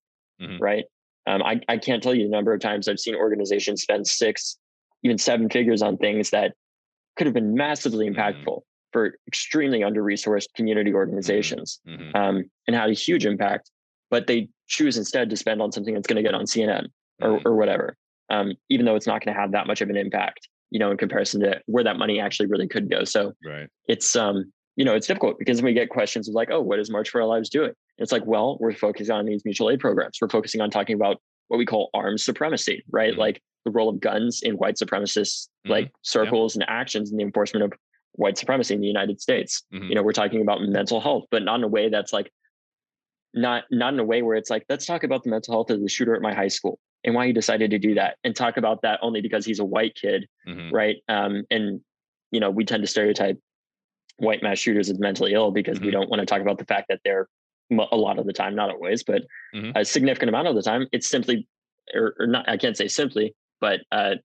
[0.41, 0.59] Mhm.
[0.59, 0.85] right
[1.27, 4.57] um, I, I can't tell you the number of times i've seen organizations spend six
[5.03, 6.53] even seven figures on things that
[7.15, 8.15] could have been massively Mhm.
[8.15, 8.61] impactful
[8.91, 12.15] for extremely under-resourced community organizations Mhm.
[12.15, 13.71] um, and had a huge impact
[14.09, 16.87] but they choose instead to spend on something that's going to get on cnn
[17.21, 17.45] or, Mhm.
[17.45, 17.95] or whatever
[18.31, 20.91] um, even though it's not going to have that much of an impact you know
[20.91, 23.67] in comparison to where that money actually really could go so Right.
[23.87, 26.89] it's um you know it's difficult because we get questions of like oh what is
[26.89, 30.17] march for our lives doing it's like well we're focusing on these mutual aid programs
[30.21, 31.17] we're focusing on talking about
[31.49, 33.17] what we call armed supremacy right Mhm.
[33.17, 35.71] like the role of guns in white supremacist Mhm.
[35.71, 37.73] like circles and actions in the enforcement of
[38.13, 39.89] white supremacy in the united states Mhm.
[39.89, 42.31] you know we're talking about mental health but not in a way that's like
[43.33, 45.79] not not in a way where it's like let's talk about the mental health of
[45.81, 48.57] the shooter at my high school and why he decided to do that and talk
[48.57, 50.71] about that only because he's a white kid Mhm.
[50.71, 51.81] right um and
[52.31, 53.37] you know we tend to stereotype
[54.17, 55.91] white mass shooters as mentally ill because we Mhm.
[55.93, 57.27] don't want to talk about the fact that they're
[57.71, 59.71] a lot of the time not always but Mhm.
[59.75, 61.47] a significant amount of the time it's simply
[61.93, 64.15] or, or not i can't say simply but uh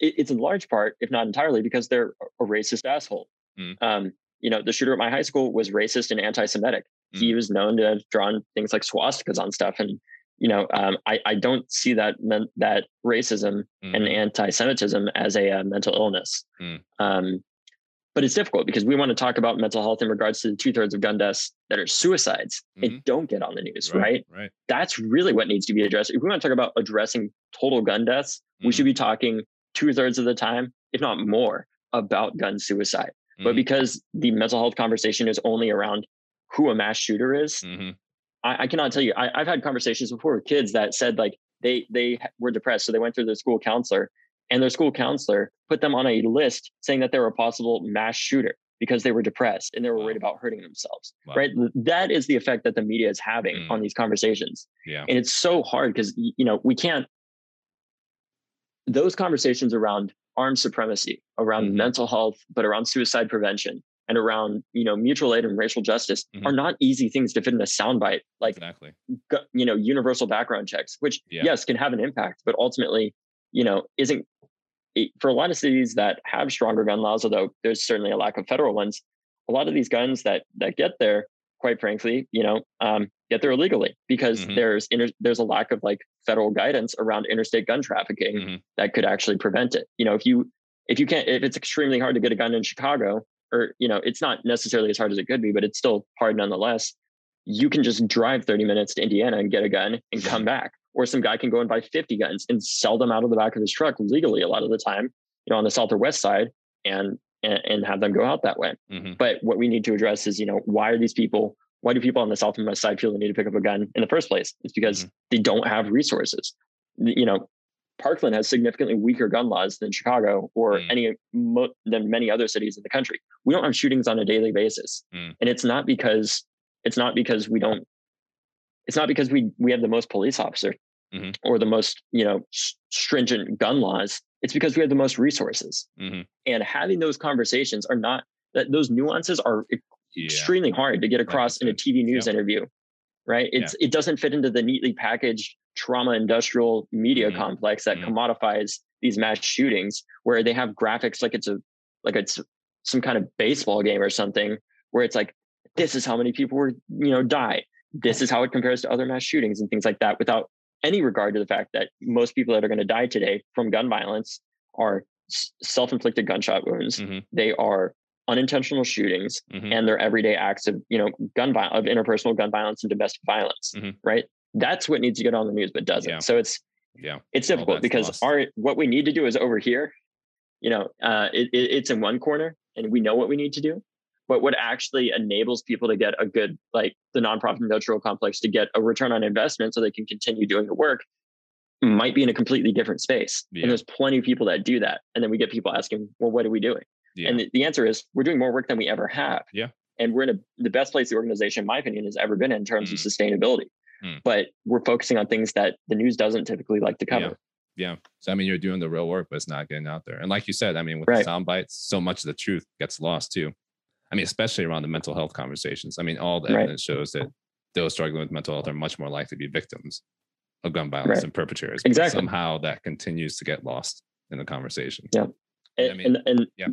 [0.00, 3.28] it, it's in large part if not entirely because they're a racist asshole
[3.58, 3.76] Mm.
[3.82, 7.50] um you know the shooter at my high school was racist and anti-semitic he was
[7.50, 10.00] known to have drawn things like swastikas on stuff and
[10.38, 12.14] you know um, I, I don't see that
[12.56, 14.14] that racism and Mhm.
[14.16, 16.44] anti-Semitism as a uh, mental illness.
[16.60, 16.80] Mm.
[17.00, 17.44] Um,
[18.14, 20.56] but it's difficult because we want to talk about mental health in regards to the
[20.56, 22.82] two thirds of gun deaths that are suicides Mhm.
[22.94, 24.24] and don't get on the news, right.
[24.28, 24.50] Right.
[24.68, 26.10] That's really what needs to be addressed.
[26.10, 28.74] If we want to talk about addressing total gun deaths, we Mhm.
[28.74, 29.42] should be talking
[29.74, 33.12] two thirds of the time, if not more, about gun suicide.
[33.38, 33.56] But Mhm.
[33.56, 36.06] because the mental health conversation is only around
[36.52, 37.96] who a mass shooter is, Mhm.
[38.42, 39.12] I, I cannot tell you.
[39.16, 42.92] I, I've had conversations before with kids that said like they they were depressed, so
[42.92, 44.10] they went through their school counselor,
[44.50, 47.80] and their school counselor put them on a list saying that they were a possible
[47.84, 50.04] mass shooter because they were depressed and they were Wow.
[50.06, 51.12] worried about hurting themselves.
[51.26, 51.34] Wow.
[51.36, 51.50] Right?
[51.74, 53.70] That is the effect that the media is having Mm.
[53.70, 55.04] on these conversations, Yeah.
[55.08, 57.06] and it's so hard because you know we can't.
[58.86, 61.74] Those conversations around armed supremacy, around Mhm.
[61.74, 66.24] mental health, but around suicide prevention and around you know mutual aid and racial justice
[66.34, 66.46] Mhm.
[66.46, 68.92] are not easy things to fit in a soundbite like Exactly.
[69.52, 71.42] you know universal background checks which Yeah.
[71.44, 73.14] yes can have an impact but ultimately
[73.52, 74.26] you know isn't
[75.20, 78.36] for a lot of cities that have stronger gun laws although there's certainly a lack
[78.36, 79.02] of federal ones
[79.48, 81.26] a lot of these guns that that get there
[81.60, 84.56] quite frankly you know um, get there illegally because Mhm.
[84.56, 88.62] there's inter- there's a lack of like federal guidance around interstate gun trafficking Mhm.
[88.76, 90.50] that could actually prevent it you know if you
[90.88, 93.86] if you can't if it's extremely hard to get a gun in chicago or you
[93.88, 96.94] know it's not necessarily as hard as it could be but it's still hard nonetheless
[97.46, 100.72] you can just drive 30 minutes to indiana and get a gun and come back
[100.94, 103.36] or some guy can go and buy 50 guns and sell them out of the
[103.36, 105.04] back of his truck legally a lot of the time
[105.46, 106.48] you know on the south or west side
[106.84, 109.16] and and, and have them go out that way Mhm.
[109.18, 112.00] but what we need to address is you know why are these people why do
[112.00, 113.88] people on the south and west side feel the need to pick up a gun
[113.94, 115.10] in the first place it's because Mhm.
[115.30, 116.54] they don't have resources
[116.98, 117.48] you know
[117.98, 120.86] Parkland has significantly weaker gun laws than Chicago or Mm.
[120.90, 123.20] any mo- than many other cities in the country.
[123.44, 125.34] We don't have shootings on a daily basis, Mm.
[125.38, 126.42] and it's not because
[126.84, 127.86] it's not because we don't.
[128.90, 130.74] It's not because we we have the most police officers
[131.14, 131.36] Mhm.
[131.44, 132.40] or the most you know
[132.90, 134.20] stringent gun laws.
[134.42, 135.86] It's because we have the most resources.
[136.00, 136.26] Mhm.
[136.46, 138.24] And having those conversations are not
[138.54, 140.24] that those nuances are Yeah.
[140.24, 141.72] extremely hard to get across in a.
[141.72, 142.66] TV news interview,
[143.28, 143.48] right?
[143.52, 147.36] It's it doesn't fit into the neatly packaged trauma industrial media Mhm.
[147.36, 148.06] complex that Mhm.
[148.06, 151.58] commodifies these mass shootings, where they have graphics like it's a
[152.02, 152.40] like it's
[152.82, 154.58] some kind of baseball game or something,
[154.90, 155.32] where it's like
[155.76, 156.72] this is how many people were
[157.04, 157.62] you know die,
[157.92, 160.50] this is how it compares to other mass shootings and things like that, without
[160.82, 163.70] any regard to the fact that most people that are going to die today from
[163.70, 164.40] gun violence
[164.76, 165.04] are
[165.62, 167.00] self-inflicted gunshot wounds.
[167.00, 167.24] Mhm.
[167.32, 167.94] They are
[168.28, 169.72] unintentional shootings Mhm.
[169.72, 173.20] and their everyday acts of you know gun violence of interpersonal gun violence and domestic
[173.26, 173.96] violence Mhm.
[174.04, 174.24] right
[174.54, 176.18] that's what needs to get on the news but doesn't Yeah.
[176.20, 176.60] so it's
[176.96, 177.18] Yeah.
[177.32, 178.22] it's difficult because lost.
[178.22, 179.92] our what we need to do is over here
[180.60, 183.52] you know uh it, it, it's in one corner and we know what we need
[183.54, 183.82] to do
[184.30, 188.48] but what actually enables people to get a good like the nonprofit industrial complex to
[188.48, 191.00] get a return on investment so they can continue doing the work
[191.82, 193.62] might be in a completely different space Yeah.
[193.62, 196.30] and there's plenty of people that do that and then we get people asking well
[196.30, 196.84] what are we doing
[197.16, 197.28] Yeah.
[197.28, 199.42] and the, the answer is we're doing more work than we ever have.
[199.52, 199.68] Yeah.
[199.98, 202.52] And we're in a, the best place the organization, in my opinion, has ever been
[202.52, 203.06] in terms of Mm.
[203.06, 203.66] sustainability.
[204.02, 204.20] Mm.
[204.24, 207.36] But we're focusing on things that the news doesn't typically like to cover.
[207.76, 207.96] yeah.
[208.20, 210.18] So I mean, you're doing the real work, but it's not getting out there.
[210.18, 211.18] And like you said, I mean, with Right.
[211.18, 213.52] the sound bites, so much of the truth gets lost too.
[214.12, 215.96] I mean, especially around the mental health conversations.
[215.98, 216.62] I mean, all the Right.
[216.62, 217.26] evidence shows that
[217.74, 220.02] those struggling with mental health are much more likely to be victims
[220.64, 221.20] of gun violence Right.
[221.22, 221.82] than perpetrators.
[221.84, 222.18] Exactly.
[222.18, 225.06] Somehow that continues to get lost in the conversation.
[225.14, 225.26] Yeah.
[225.78, 226.66] And, I mean, and, and yeah.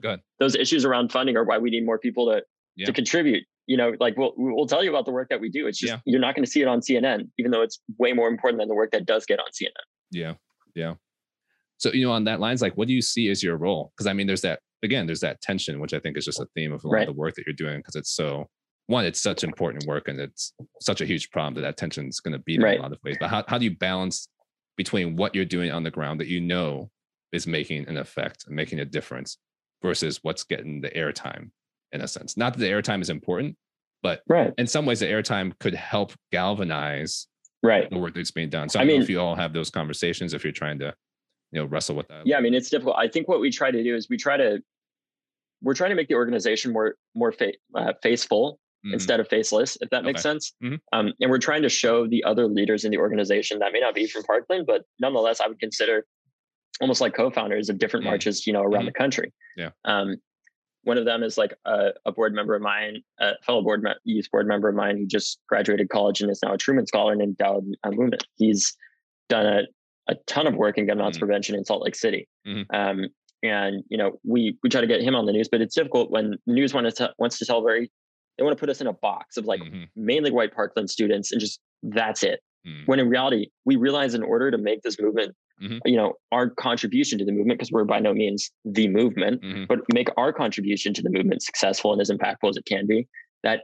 [0.00, 0.20] Go ahead.
[0.38, 2.42] those issues around funding are why we need more people to,
[2.76, 2.86] Yeah.
[2.86, 3.44] to contribute.
[3.66, 5.66] You know, like we'll, we'll tell you about the work that we do.
[5.66, 6.00] It's just, Yeah.
[6.06, 8.68] you're not going to see it on CNN, even though it's way more important than
[8.68, 9.72] the work that does get on CNN.
[10.10, 10.34] Yeah.
[10.74, 10.94] Yeah.
[11.76, 13.92] So, you know, on that lines, like, what do you see as your role?
[13.94, 16.46] Because I mean, there's that, again, there's that tension, which I think is just a
[16.54, 17.08] theme of a lot Right.
[17.08, 17.78] of the work that you're doing.
[17.78, 18.48] Because it's so,
[18.86, 22.20] one, it's such important work and it's such a huge problem that that tension is
[22.20, 23.16] going to be there in a lot of ways.
[23.20, 24.28] But how, how do you balance
[24.76, 26.90] between what you're doing on the ground that you know
[27.32, 29.38] is making an effect and making a difference
[29.82, 31.50] versus what's getting the airtime
[31.92, 32.36] in a sense?
[32.36, 33.56] Not that the airtime is important,
[34.02, 34.52] but Right.
[34.58, 37.26] in some ways, the airtime could help galvanize
[37.62, 37.90] Right.
[37.90, 38.68] the work that's being done.
[38.68, 40.78] So I I, don't know mean- if you all have those conversations, if you're trying
[40.78, 40.94] to,
[41.52, 42.26] you know, wrestle with that.
[42.26, 42.36] Yeah.
[42.36, 42.96] I mean, it's difficult.
[42.98, 44.62] I think what we try to do is we try to,
[45.62, 48.92] we're trying to make the organization more, more fa- uh, faceful Mhm.
[48.92, 50.30] instead of faceless, if that makes Okay.
[50.34, 50.54] sense.
[50.62, 50.78] Mhm.
[50.92, 53.94] Um, and we're trying to show the other leaders in the organization that may not
[53.94, 56.06] be from Parkland, but nonetheless, I would consider
[56.80, 58.10] almost like co-founders of different Mm.
[58.10, 59.32] marches, you know, around the country.
[59.56, 59.70] Yeah.
[59.84, 60.16] Um,
[60.84, 63.94] one of them is like a, a board member of mine, a fellow board me-
[64.04, 67.16] youth board member of mine who just graduated college and is now a Truman Scholar
[67.16, 68.22] named Daud uh, Mumin.
[68.36, 68.76] He's
[69.28, 69.62] done a,
[70.08, 71.20] a ton of work in gun violence Mhm.
[71.20, 72.26] prevention in Salt Lake City.
[72.46, 72.64] Mhm.
[72.72, 73.06] Um,
[73.42, 76.10] and you know, we we try to get him on the news, but it's difficult
[76.10, 77.90] when news wants to wants to tell very
[78.36, 79.88] they want to put us in a box of like Mhm.
[79.96, 82.40] mainly white Parkland students and just that's it.
[82.66, 82.86] Mm.
[82.86, 85.80] When in reality, we realize in order to make this movement, Mhm.
[85.84, 89.66] you know, our contribution to the movement, because we're by no means the movement, Mhm.
[89.68, 93.06] but make our contribution to the movement successful and as impactful as it can be,
[93.42, 93.62] that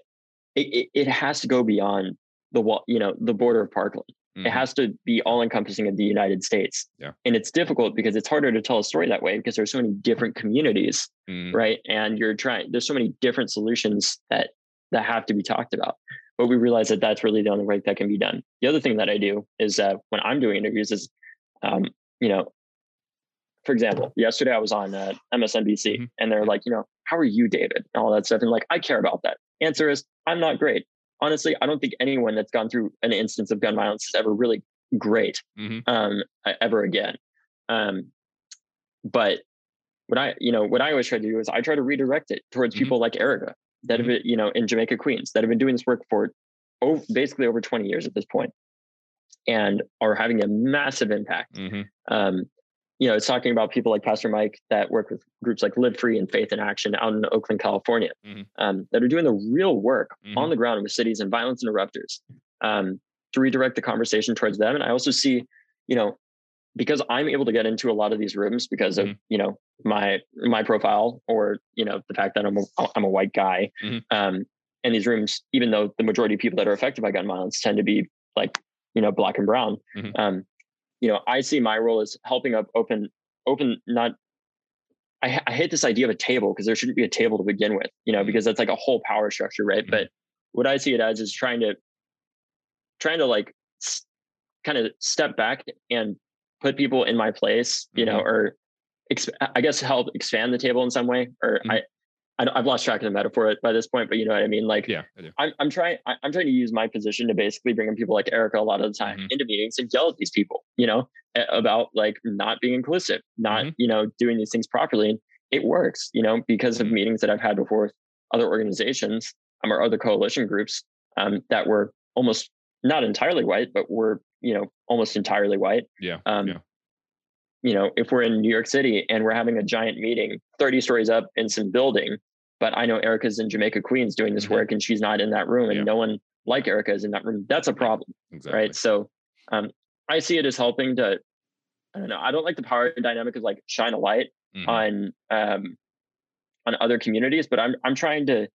[0.57, 2.17] it, it, it has to go beyond
[2.53, 4.09] the wall, you know, the border of Parkland.
[4.37, 4.47] Mhm.
[4.47, 6.89] It has to be all encompassing of the United States.
[6.99, 7.13] Yeah.
[7.25, 9.79] And it's difficult because it's harder to tell a story that way because there's so
[9.79, 11.55] many different communities Mhm.
[11.55, 14.51] right and you're trying there's so many different solutions that
[14.93, 15.97] that have to be talked about
[16.37, 18.81] but we realize that that's really the only way that can be done the other
[18.81, 21.09] thing that i do is uh, when i'm doing interviews is
[21.63, 21.85] um,
[22.21, 22.53] you know
[23.65, 26.11] for example yesterday i was on uh, msnbc Mhm.
[26.19, 28.67] and they're like you know how are you david and all that stuff and like
[28.71, 30.85] i care about that answer is i'm not great
[31.21, 34.33] honestly i don't think anyone that's gone through an instance of gun violence is ever
[34.33, 34.63] really
[34.99, 35.83] great Mhm.
[35.87, 36.23] um,
[36.61, 37.17] ever again
[37.69, 38.13] um,
[39.05, 39.41] but
[40.09, 42.31] what I, you know, what I always try to do is I try to redirect
[42.31, 42.79] it towards Mhm.
[42.81, 43.55] people like Erica
[43.85, 46.31] that have, been, you know, in Jamaica Queens that have been doing this work for
[46.83, 48.53] over, basically over 20 years at this point
[49.49, 51.55] and are having a massive impact.
[51.55, 51.87] Mhm.
[52.09, 52.51] Um,
[52.99, 55.99] you know, it's talking about people like Pastor Mike that work with groups like Live
[55.99, 58.47] Free and Faith in Action out in Oakland, California, Mhm.
[58.59, 60.37] um, that are doing the real work Mhm.
[60.37, 62.23] on the ground with cities and violence interrupters
[62.61, 63.01] um,
[63.33, 64.75] to redirect the conversation towards them.
[64.75, 65.45] And I also see,
[65.89, 66.17] you know,
[66.77, 69.19] because I'm able to get into a lot of these rooms because of Mhm.
[69.29, 72.63] you know my my profile or you know the fact that I'm a
[72.97, 73.71] I'm a white guy.
[73.83, 74.03] Mhm.
[74.11, 74.45] Um,
[74.85, 77.61] and these rooms, even though the majority of people that are affected by gun violence
[77.61, 78.59] tend to be like
[78.95, 80.19] you know black and brown, Mhm.
[80.19, 80.47] um,
[81.05, 83.11] you know I see my role as helping up open
[83.47, 84.13] open not.
[85.23, 87.45] I, I hate this idea of a table because there shouldn't be a table to
[87.45, 88.27] begin with, you know, Mhm.
[88.27, 89.87] because that's like a whole power structure, right?
[89.87, 89.91] Mhm.
[89.91, 90.09] But
[90.53, 91.75] what I see it as is trying to
[93.01, 94.05] trying to like s-
[94.65, 96.17] kind of step back and
[96.63, 98.57] put people in my place, you know, or
[99.13, 101.29] exp- I guess help expand the table in some way.
[101.43, 101.71] Or Mhm.
[101.73, 101.83] I,
[102.39, 104.49] I, have lost track of the metaphor by this point, but you know what I
[104.49, 104.67] mean.
[104.67, 105.03] Like, yeah,
[105.39, 105.99] I am I'm trying.
[106.07, 108.63] I, am trying to use my position to basically bring in people like Erica a
[108.63, 109.27] lot of the time mm-hmm.
[109.31, 111.09] into meetings and yell at these people, you know,
[111.51, 113.75] about like not being inclusive, not mm-hmm.
[113.79, 115.11] you know doing these things properly.
[115.11, 115.19] And
[115.51, 116.95] it works, you know, because of mm-hmm.
[116.95, 117.93] meetings that I've had before with
[118.33, 119.33] other organizations
[119.63, 120.83] um, or other coalition groups
[121.17, 122.51] um, that were almost
[122.83, 125.85] not entirely white, but were you know almost entirely white.
[126.01, 126.19] Yeah.
[126.27, 126.59] Um, yeah
[127.65, 130.83] you know, if we're in New York City and we're having a giant meeting 30
[130.83, 132.19] stories up in some building,
[132.61, 134.55] but I know Erica's in Jamaica, Queens doing this mm-hmm.
[134.55, 135.85] work and she's not in that room and yeah.
[135.85, 138.13] no one like Erica is in that room, that's a problem.
[138.33, 138.61] Exactly.
[138.61, 138.75] Right.
[138.75, 139.09] So
[139.51, 139.71] um,
[140.11, 141.19] I see it as helping to,
[141.95, 144.69] I don't know, I don't like the power dynamic of like shine a light mm-hmm.
[144.69, 145.79] on um,
[146.67, 148.49] on other communities, but I'm I'm trying to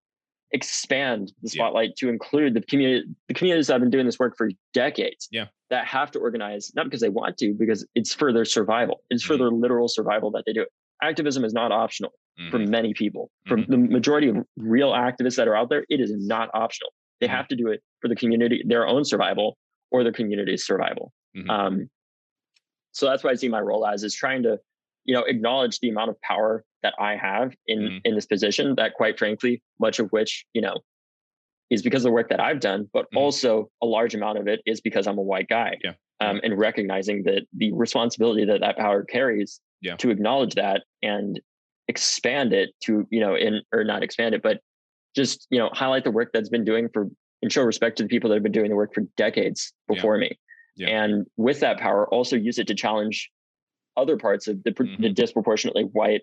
[0.52, 2.08] expand the spotlight yeah.
[2.08, 5.46] to include the community the communities that have been doing this work for decades yeah
[5.70, 9.24] that have to organize not because they want to because it's for their survival it's
[9.24, 9.34] mm-hmm.
[9.34, 10.70] for their literal survival that they do it
[11.04, 12.50] activism is not optional mm-hmm.
[12.50, 13.72] for many people for mm-hmm.
[13.72, 17.36] the majority of real activists that are out there it is not optional they mm-hmm.
[17.36, 19.56] have to do it for the community their own survival
[19.92, 21.50] or their community's survival mm-hmm.
[21.50, 21.90] um,
[22.92, 24.58] so that's what i see my role as is trying to
[25.06, 27.98] you know acknowledge the amount of power that I have in mm-hmm.
[28.04, 30.76] in this position that quite frankly much of which you know
[31.70, 33.18] is because of the work that I've done but mm-hmm.
[33.18, 36.58] also a large amount of it is because I'm a white guy yeah um, and
[36.58, 39.96] recognizing that the responsibility that that power carries yeah.
[39.98, 41.40] to acknowledge that and
[41.88, 44.60] expand it to you know in or not expand it but
[45.16, 47.08] just you know highlight the work that's been doing for
[47.42, 50.18] and show respect to the people that have been doing the work for decades before
[50.18, 50.30] yeah.
[50.30, 50.40] me
[50.76, 50.88] yeah.
[50.88, 53.32] and with that power also use it to challenge
[53.98, 55.02] other parts of the, mm-hmm.
[55.02, 56.22] the disproportionately white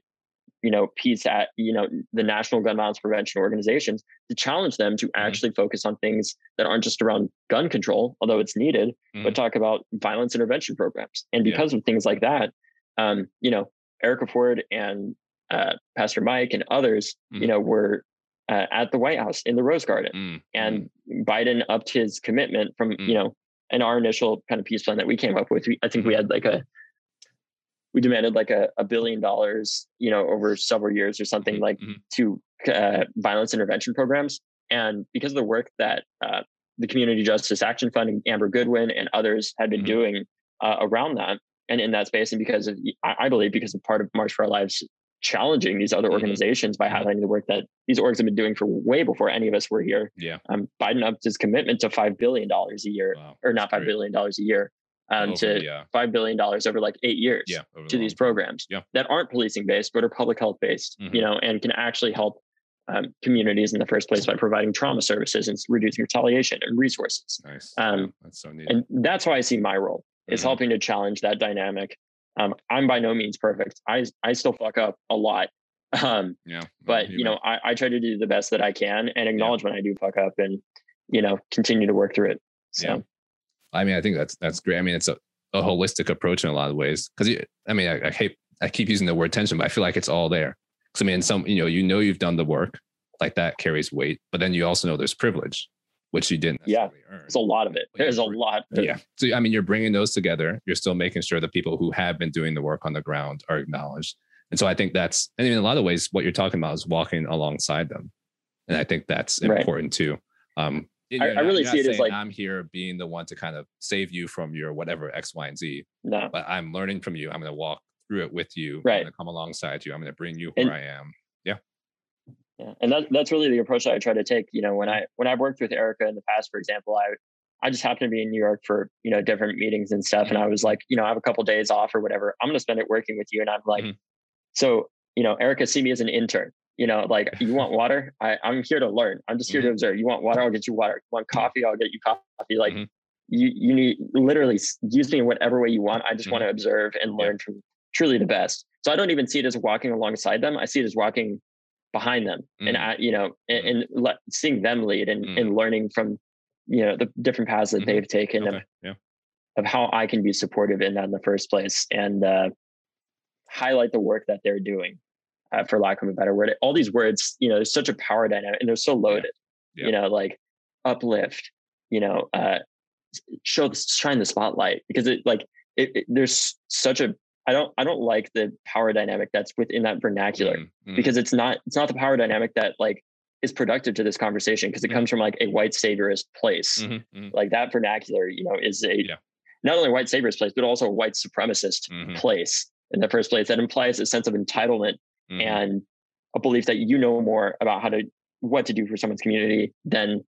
[0.63, 4.97] you know piece at you know the national gun violence prevention organizations to challenge them
[4.97, 5.21] to mm-hmm.
[5.21, 9.25] actually focus on things that aren't just around gun control although it's needed mm-hmm.
[9.25, 11.79] but talk about violence intervention programs and because yeah.
[11.79, 12.51] of things like that
[12.99, 13.71] um, you know
[14.03, 15.15] erica ford and
[15.51, 17.43] uh, pastor mike and others mm-hmm.
[17.43, 18.05] you know were
[18.49, 20.37] uh, at the white house in the rose garden mm-hmm.
[20.55, 20.91] and
[21.27, 23.15] biden upped his commitment from you mm.
[23.15, 23.37] know
[23.71, 26.07] in our initial kind of peace plan that we came up with we, i think
[26.07, 26.23] we mm-hmm.
[26.23, 26.63] had like a
[27.97, 31.63] we demanded like a, a billion dollars, you know, over several years or something mm-hmm.
[31.63, 31.93] like mm-hmm.
[32.13, 32.41] to
[32.71, 34.39] uh, violence intervention programs.
[34.71, 36.43] And because of the work that uh,
[36.77, 39.87] the Community Justice Action Fund and Amber Goodwin and others had been mm-hmm.
[39.87, 40.25] doing
[40.63, 41.39] uh, around that
[41.71, 44.45] and in that space, and because of, I believe, because of part of March for
[44.45, 44.87] Our Lives
[45.23, 46.15] challenging these other mm-hmm.
[46.15, 49.49] organizations by highlighting the work that these orgs have been doing for way before any
[49.49, 50.13] of us were here.
[50.17, 50.37] Yeah.
[50.51, 53.87] Um, Biden upped his commitment to $5 billion a year, wow, or not 5 great.
[53.89, 54.71] billion dollars a year,
[55.11, 55.85] um, over, to yeah.
[55.93, 58.81] five billion dollars over like eight years yeah, to these programs yeah.
[58.93, 60.97] that aren't policing based but are public health based.
[61.01, 61.15] Mm-hmm.
[61.15, 62.41] You know, and can actually help
[62.89, 67.41] um, communities in the first place by providing trauma services and reducing retaliation and resources.
[67.45, 67.73] Nice.
[67.79, 68.71] Um, that's so neat.
[68.71, 70.49] And that's why I see my role is mm-hmm.
[70.49, 71.97] helping to challenge that dynamic.
[72.39, 73.81] Um, I'm by no means perfect.
[73.89, 75.49] I I still fuck up a lot.
[76.03, 76.63] Um, yeah.
[76.85, 79.63] But you, know, I, I try to do the best that I can and acknowledge
[79.63, 80.61] when I do fuck up and
[81.09, 82.43] you know continue to work through it.
[82.73, 83.05] So.
[83.77, 84.79] I mean, I think that's that's great.
[84.79, 85.17] I mean, it's a,
[85.53, 87.11] a holistic approach in a lot of ways.
[87.17, 89.83] Because I mean, I, I, hate I keep using the word tension, but I feel
[89.83, 90.57] like it's all there.
[90.93, 92.79] Because I mean, some you know, you know, you've done the work,
[93.21, 95.69] like that carries weight, but then you also know there's privilege,
[96.11, 96.63] which you didn't.
[96.65, 97.21] Yeah, earn.
[97.21, 97.89] there's a lot of it.
[97.95, 98.65] There's a lot.
[98.73, 98.99] yeah.
[99.17, 100.61] So I mean, you're bringing those together.
[100.67, 103.45] You're still making sure the people who have been doing the work on the ground
[103.49, 104.17] are acknowledged.
[104.51, 106.75] And so I think that's, and in a lot of ways, what you're talking about
[106.75, 108.13] is walking alongside them.
[108.69, 109.93] And I think that's important right.
[109.93, 110.19] too.
[110.57, 113.55] Um, I, I, really see it as like I'm here being the one to kind
[113.55, 115.85] of save you from your whatever X, Y, and Z.
[116.03, 117.31] No, but I'm learning from you.
[117.31, 118.83] I'm going to walk through it with you.
[118.85, 118.97] Right.
[118.97, 119.95] I'm going to come alongside you.
[119.95, 121.13] I'm going to bring you where and, I am.
[121.45, 121.55] Yeah.
[122.59, 124.47] Yeah, and that, that's really the approach that I try to take.
[124.53, 127.15] You know, when I when I've worked with Erica in the past, for example, I
[127.63, 130.29] I just happened to be in New York for you know different meetings and stuff,
[130.29, 132.35] and I was like, you know, I have a couple days off or whatever.
[132.41, 133.97] I'm going to spend it working with you, and I'm like, mm-hmm.
[134.55, 138.15] so you know, Erica, see me as an intern you know, like you want water,
[138.21, 139.21] I, I'm here to learn.
[139.29, 139.69] I'm just here mm-hmm.
[139.69, 139.99] to observe.
[139.99, 140.95] You want water, I'll get you water.
[140.97, 142.57] You want coffee, I'll get you coffee.
[142.57, 142.85] Like mm-hmm.
[143.29, 146.05] you, you need literally use me in whatever way you want.
[146.05, 146.33] I just mm-hmm.
[146.33, 147.63] want to observe and learn from
[147.95, 148.65] truly the best.
[148.85, 150.57] So I don't even see it as walking alongside them.
[150.57, 151.41] I see it as walking
[151.93, 153.03] behind them and I, mm-hmm.
[153.03, 153.69] you know, and, mm-hmm.
[153.69, 155.57] and let, seeing them lead and, and mm-hmm.
[155.57, 156.19] learning from,
[156.67, 158.57] you know, the different paths that they've taken okay.
[158.57, 158.93] of, yeah.
[159.57, 162.51] of how I can be supportive in that in the first place and uh,
[163.49, 164.99] highlight the work that they're doing
[165.53, 166.55] uh, for lack of a better word.
[166.61, 169.31] All these words, you know, there's such a power dynamic and they're so loaded,
[169.75, 169.83] yeah.
[169.83, 169.87] Yeah.
[169.87, 170.39] you know, like
[170.85, 171.51] uplift,
[171.91, 172.59] you know, uh,
[173.43, 177.15] show, shine the spotlight because it like, it, it, there's such a,
[177.47, 180.97] I don't, I don't like the power dynamic that's within that vernacular mm-hmm.
[180.97, 183.05] because it's not, it's not the power dynamic that like
[183.43, 184.97] is productive to this conversation because it mm-hmm.
[184.97, 186.79] comes from like a white saviorist place.
[186.81, 187.19] Mm-hmm.
[187.19, 187.29] mm-hmm.
[187.33, 189.15] Like that vernacular, you know, is a, yeah.
[189.63, 192.15] not only white saviorist place, but also a white supremacist mm-hmm.
[192.15, 194.95] place in the first place that implies a sense of entitlement
[195.31, 195.41] mm-hmm.
[195.41, 195.83] and
[196.35, 198.03] a belief that you know more about how to
[198.41, 200.25] what to do for someone's community than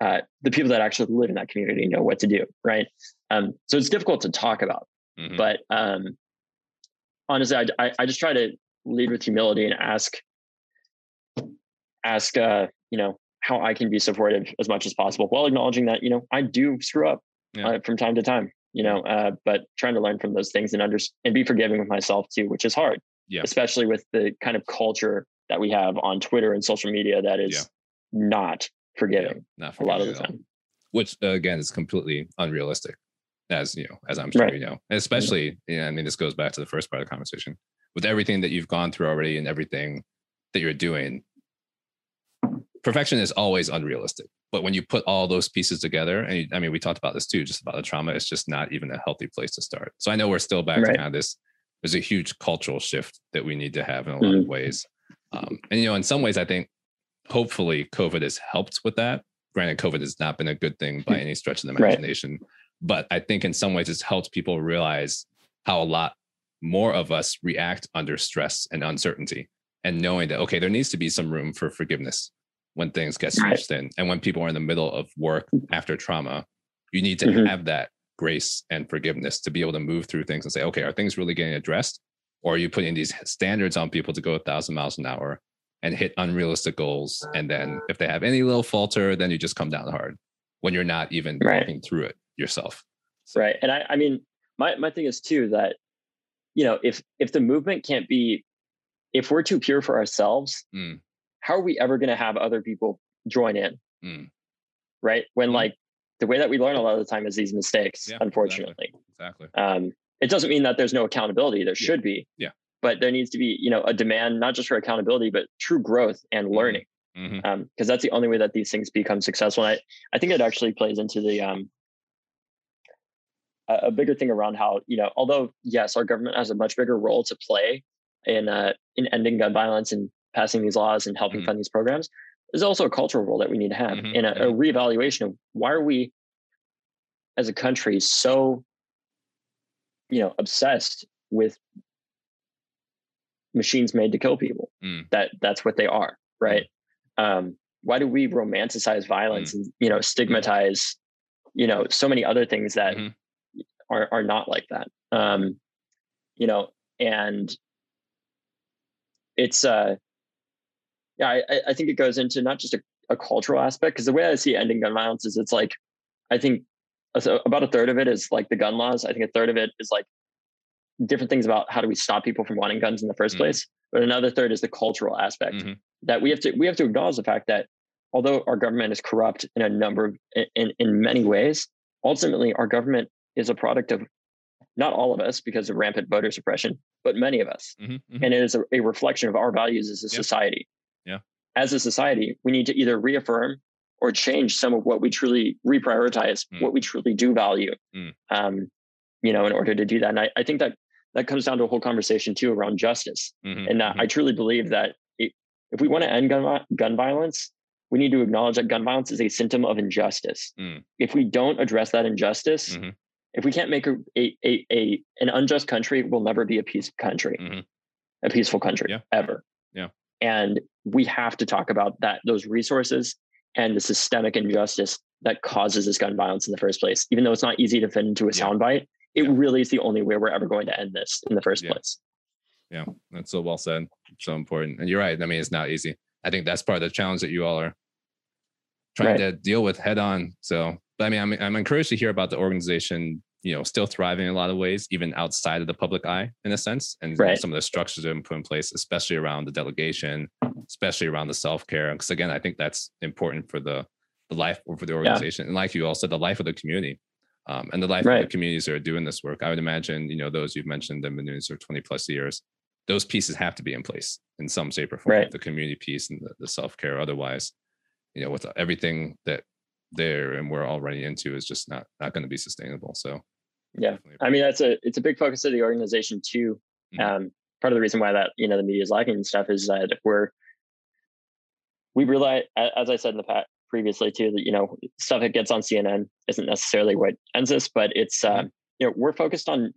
[0.00, 2.86] uh, the people that actually live in that community know what to do, right?
[3.30, 4.86] Um, so it's difficult to talk about.
[5.18, 5.36] Mm-hmm.
[5.36, 6.16] But um,
[7.28, 8.52] honestly, I, I, I just try to
[8.86, 10.14] lead with humility and ask
[12.02, 15.86] ask uh, you know how I can be supportive as much as possible while acknowledging
[15.86, 17.20] that you know I do screw up
[17.54, 17.68] yeah.
[17.68, 18.50] uh, from time to time.
[18.72, 21.80] You know, uh, but trying to learn from those things and under and be forgiving
[21.80, 23.00] with myself too, which is hard.
[23.30, 23.42] Yeah.
[23.44, 27.40] Especially with the kind of culture that we have on Twitter and social media that
[27.40, 27.62] is yeah.
[28.12, 28.68] not
[28.98, 30.44] forgiving yeah, not a lot of the time.
[30.90, 32.96] Which uh, again is completely unrealistic,
[33.48, 34.54] as you know, as I'm sure right.
[34.54, 34.78] you know.
[34.90, 35.72] And especially, mm-hmm.
[35.72, 37.56] yeah, I mean, this goes back to the first part of the conversation.
[37.94, 40.02] With everything that you've gone through already and everything
[40.52, 41.22] that you're doing,
[42.82, 44.26] perfection is always unrealistic.
[44.52, 47.14] But when you put all those pieces together, and you, I mean, we talked about
[47.14, 49.92] this too, just about the trauma, it's just not even a healthy place to start.
[49.98, 50.92] So I know we're still back right.
[50.92, 51.36] to kind of this.
[51.82, 54.40] There's a huge cultural shift that we need to have in a lot mm-hmm.
[54.40, 54.86] of ways.
[55.32, 56.68] Um, and you know, in some ways, I think
[57.28, 59.22] hopefully COVID has helped with that.
[59.54, 62.40] Granted, COVID has not been a good thing by any stretch of the imagination, right.
[62.82, 65.26] but I think in some ways it's helped people realize
[65.66, 66.12] how a lot
[66.62, 69.48] more of us react under stress and uncertainty,
[69.82, 72.30] and knowing that okay, there needs to be some room for forgiveness
[72.74, 73.80] when things get stretched right.
[73.80, 76.44] in, and when people are in the middle of work after trauma,
[76.92, 77.46] you need to mm-hmm.
[77.46, 77.90] have that
[78.20, 81.16] grace and forgiveness to be able to move through things and say, okay, are things
[81.16, 82.00] really getting addressed?
[82.42, 85.40] Or are you putting these standards on people to go a thousand miles an hour
[85.82, 87.26] and hit unrealistic goals?
[87.34, 90.18] And then if they have any little falter, then you just come down hard
[90.60, 91.60] when you're not even right.
[91.60, 92.84] walking through it yourself.
[93.24, 93.40] So.
[93.40, 93.56] Right.
[93.62, 94.20] And I, I mean,
[94.58, 95.76] my, my thing is too that,
[96.54, 98.44] you know, if if the movement can't be,
[99.14, 101.00] if we're too pure for ourselves, mm.
[101.40, 103.80] how are we ever going to have other people join in?
[104.04, 104.28] Mm.
[105.00, 105.24] Right.
[105.32, 105.54] When mm.
[105.54, 105.74] like
[106.20, 108.92] the way that we learn a lot of the time is these mistakes, yeah, unfortunately.
[109.18, 109.46] Exactly.
[109.46, 109.62] exactly.
[109.62, 111.64] Um, it doesn't mean that there's no accountability.
[111.64, 112.26] There should be.
[112.36, 112.50] Yeah.
[112.82, 115.80] But there needs to be, you know, a demand not just for accountability, but true
[115.80, 116.56] growth and mm-hmm.
[116.56, 116.84] learning.
[117.14, 117.46] Because mm-hmm.
[117.46, 119.64] um, that's the only way that these things become successful.
[119.64, 121.70] And I, I think it actually plays into the um,
[123.68, 126.76] a, a bigger thing around how you know, although yes, our government has a much
[126.76, 127.82] bigger role to play
[128.24, 131.46] in uh, in ending gun violence and passing these laws and helping mm-hmm.
[131.46, 132.08] fund these programs,
[132.52, 134.14] there's also a cultural role that we need to have mm-hmm.
[134.14, 136.12] in a, a reevaluation of why are we
[137.36, 138.64] as a country so
[140.08, 141.56] you know obsessed with
[143.54, 145.08] machines made to kill people mm.
[145.10, 146.66] that that's what they are right
[147.18, 147.24] mm.
[147.24, 149.56] um, why do we romanticize violence mm.
[149.56, 150.96] and you know stigmatize
[151.54, 153.60] you know so many other things that mm-hmm.
[153.88, 155.56] are are not like that um,
[156.36, 157.56] you know and
[159.36, 159.96] it's uh
[161.20, 164.12] yeah i i think it goes into not just a, a cultural aspect because the
[164.12, 165.74] way i see ending gun violence is it's like
[166.32, 166.62] i think
[167.18, 169.04] so about a third of it is like the gun laws.
[169.04, 170.04] I think a third of it is like
[171.04, 173.38] different things about how do we stop people from wanting guns in the 1st mm-hmm.
[173.38, 173.66] place.
[173.90, 175.72] But another third is the cultural aspect mm-hmm.
[176.02, 177.66] that we have to we have to acknowledge the fact that
[178.12, 180.16] although our government is corrupt in a number of
[180.54, 181.66] in, in many ways,
[182.04, 184.02] ultimately our government is a product of
[184.76, 187.74] not all of us because of rampant voter suppression, but many of us.
[187.80, 188.24] Mm-hmm, mm-hmm.
[188.24, 190.16] And it is a, a, reflection of our values as a yeah.
[190.16, 190.68] society.
[191.04, 191.18] Yeah.
[191.56, 193.60] As a society, we need to either reaffirm
[194.00, 196.62] or change some of what we truly reprioritize, mm.
[196.62, 197.74] what we truly do value.
[197.94, 198.12] Mm.
[198.30, 198.70] Um,
[199.22, 200.08] you know, in order to do that.
[200.08, 200.74] And I, I, think that
[201.14, 203.32] that comes down to a whole conversation too around justice.
[203.44, 204.00] Mm-hmm, and that mm-hmm.
[204.00, 205.32] I truly believe that it,
[205.72, 207.50] if we want to end gun, gun violence,
[207.90, 210.52] we need to acknowledge that gun violence is a symptom of injustice.
[210.58, 210.84] Mm.
[210.98, 212.90] If we don't address that injustice, mm-hmm.
[213.34, 216.62] if we can't make a, a, a, a, an unjust country, we'll never be a
[216.62, 217.60] peaceful country, mm-hmm.
[218.24, 219.00] a peaceful country yeah.
[219.12, 219.44] ever.
[220.20, 223.16] And we have to talk about that, those resources
[223.56, 227.06] and the systemic injustice that causes this gun violence in the first place.
[227.10, 228.44] Even though it's not easy to fit into a yeah.
[228.44, 229.30] soundbite, it yeah.
[229.30, 231.72] really is the only way we're ever going to end this in the first yeah.
[231.72, 231.98] place.
[232.70, 233.86] Yeah, that's so well said.
[234.20, 234.78] So important.
[234.78, 235.20] And you're right.
[235.20, 235.96] I mean, it's not easy.
[236.22, 237.74] I think that's part of the challenge that you all are
[238.96, 239.18] trying right.
[239.18, 240.34] to deal with head on.
[240.40, 243.86] So, but I mean, I'm, I'm encouraged to hear about the organization, you know, still
[243.86, 246.96] thriving in a lot of ways, even outside of the public eye in a sense.
[247.00, 247.38] And right.
[247.38, 250.28] some of the structures that have been put in place, especially around the delegation,
[250.68, 251.92] especially around the self-care.
[251.92, 253.86] Because again, I think that's important for the,
[254.28, 255.44] the life for the organization.
[255.44, 255.48] Yeah.
[255.48, 257.00] And like you also, the life of the community
[257.48, 258.22] um, and the life right.
[258.22, 259.42] of the communities that are doing this work.
[259.42, 262.08] I would imagine, you know, those you've mentioned have been doing this for 20 plus
[262.08, 262.42] years.
[262.86, 265.16] Those pieces have to be in place in some shape or form.
[265.16, 265.30] Right.
[265.30, 267.00] The community piece and the, the self care.
[267.00, 267.52] Otherwise,
[268.14, 269.44] you know, with everything that
[269.92, 272.94] there and we're already into is just not not going to be sustainable.
[272.94, 273.20] So,
[273.78, 276.60] yeah, I mean, that's a it's a big focus of the organization too.
[276.94, 277.00] Mm-hmm.
[277.00, 277.30] Um,
[277.60, 279.66] part of the reason why that you know the media is lacking and stuff is
[279.66, 280.28] that we're
[281.94, 285.32] we rely, as I said in the past, previously too that you know stuff that
[285.32, 288.44] gets on CNN isn't necessarily what ends this, but it's uh,
[288.78, 289.72] you know we're focused on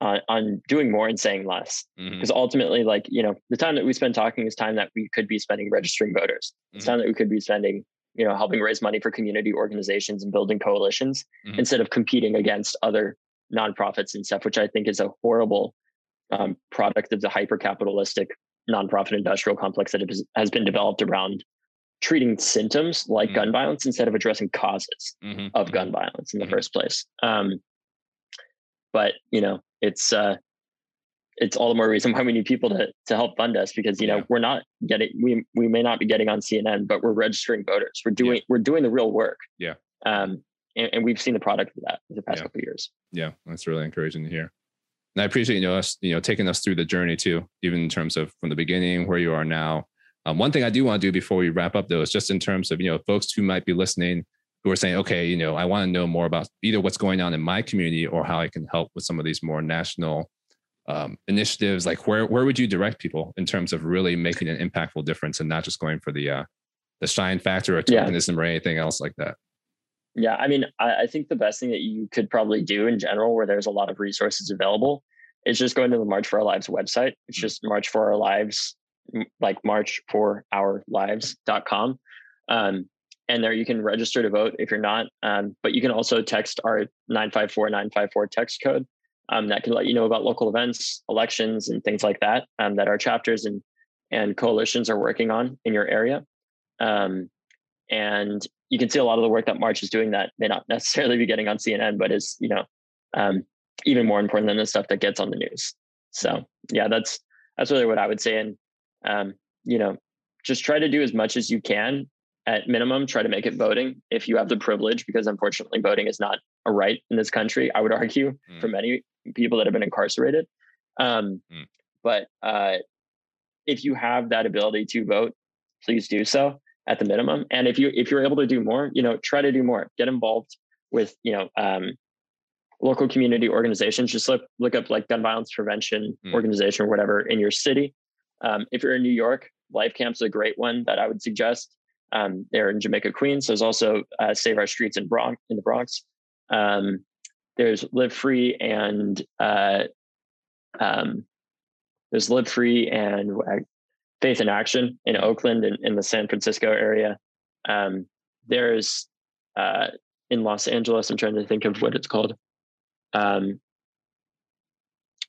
[0.00, 1.84] on, on doing more and saying less.
[1.96, 2.36] Because mm-hmm.
[2.36, 5.28] ultimately, like, you know, the time that we spend talking is time that we could
[5.28, 6.52] be spending registering voters.
[6.72, 6.92] It's mm-hmm.
[6.92, 7.84] time that we could be spending,
[8.16, 11.58] you know, helping raise money for community organizations and building coalitions mm-hmm.
[11.58, 13.16] instead of competing against other
[13.54, 15.74] nonprofits and stuff, which I think is a horrible
[16.32, 18.30] um, product of the hyper capitalistic
[18.68, 20.02] nonprofit industrial complex that
[20.34, 21.44] has been developed around
[22.00, 23.52] treating symptoms like gun mm-hmm.
[23.52, 25.48] violence instead of addressing causes mm-hmm.
[25.54, 25.96] of gun mm-hmm.
[25.96, 27.06] violence in the first place.
[27.22, 27.60] Um,
[28.92, 30.36] but you know, it's uh,
[31.38, 34.00] it's all the more reason why we need people to to help fund us because
[34.00, 34.24] you know yeah.
[34.28, 38.02] we're not getting we we may not be getting on CNN, but we're registering voters.
[38.04, 38.42] We're doing yeah.
[38.48, 39.38] we're doing the real work.
[39.58, 39.74] Yeah.
[40.04, 40.42] Um,
[40.76, 42.42] and, and, we've seen the product of that in the past yeah.
[42.42, 42.90] couple years.
[43.10, 44.52] Yeah, that's really encouraging to hear.
[45.14, 47.80] And I appreciate you know us you know taking us through the journey too, even
[47.80, 49.86] in terms of from the beginning where you are now.
[50.24, 52.30] Um, one thing I do want to do before we wrap up though is just
[52.30, 54.24] in terms of you know folks who might be listening
[54.66, 57.20] who are saying, okay, you know, I want to know more about either what's going
[57.20, 60.28] on in my community or how I can help with some of these more national
[60.88, 61.86] um, initiatives.
[61.86, 65.40] Like, where where would you direct people in terms of really making an impactful difference
[65.40, 66.44] and not just going for the uh,
[67.00, 68.40] the shine factor or tokenism yeah.
[68.40, 69.36] or anything else like that?
[70.14, 72.98] Yeah, I mean, I, I think the best thing that you could probably do in
[72.98, 75.02] general, where there's a lot of resources available,
[75.44, 77.12] is just going to the March for Our Lives website.
[77.28, 77.42] It's mm-hmm.
[77.42, 78.76] just March for Our Lives,
[79.40, 81.98] like March for Our Lives Lives.com.
[82.48, 82.88] Um,
[83.28, 85.06] and there you can register to vote if you're not.
[85.22, 88.86] Um, but you can also text our 954 954 text code
[89.28, 92.76] um, that can let you know about local events, elections, and things like that um,
[92.76, 93.62] that our chapters and
[94.10, 96.24] and coalitions are working on in your area.
[96.78, 97.28] Um,
[97.90, 100.46] and you can see a lot of the work that March is doing that may
[100.46, 102.64] not necessarily be getting on CNN, but is you know
[103.14, 103.42] um,
[103.84, 105.74] even more important than the stuff that gets on the news.
[106.10, 107.18] So yeah, that's
[107.56, 108.38] that's really what I would say.
[108.38, 108.56] And
[109.04, 109.96] um, you know,
[110.44, 112.08] just try to do as much as you can
[112.46, 116.06] at minimum try to make it voting if you have the privilege because unfortunately voting
[116.06, 118.60] is not a right in this country i would argue mm.
[118.60, 119.02] for many
[119.34, 120.46] people that have been incarcerated
[120.98, 121.66] um, mm.
[122.02, 122.76] but uh,
[123.66, 125.32] if you have that ability to vote
[125.84, 128.90] please do so at the minimum and if you if you're able to do more
[128.92, 130.56] you know try to do more get involved
[130.90, 131.92] with you know um,
[132.80, 136.34] local community organizations just look look up like gun violence prevention mm.
[136.34, 137.94] organization or whatever in your city
[138.42, 141.76] um, if you're in new york life camp's a great one that i would suggest
[142.12, 143.46] um, there in Jamaica, Queens.
[143.46, 146.04] There's also uh, Save Our Streets in Bronx in the Bronx.
[146.50, 147.04] Um,
[147.56, 149.84] there's Live Free and uh,
[150.78, 151.24] um,
[152.10, 153.32] there's Live Free and
[154.20, 157.18] Faith in Action in Oakland and in, in the San Francisco area.
[157.68, 158.06] Um,
[158.46, 159.08] there's
[159.56, 159.88] uh,
[160.30, 161.10] in Los Angeles.
[161.10, 162.34] I'm trying to think of what it's called.
[163.12, 163.60] Um,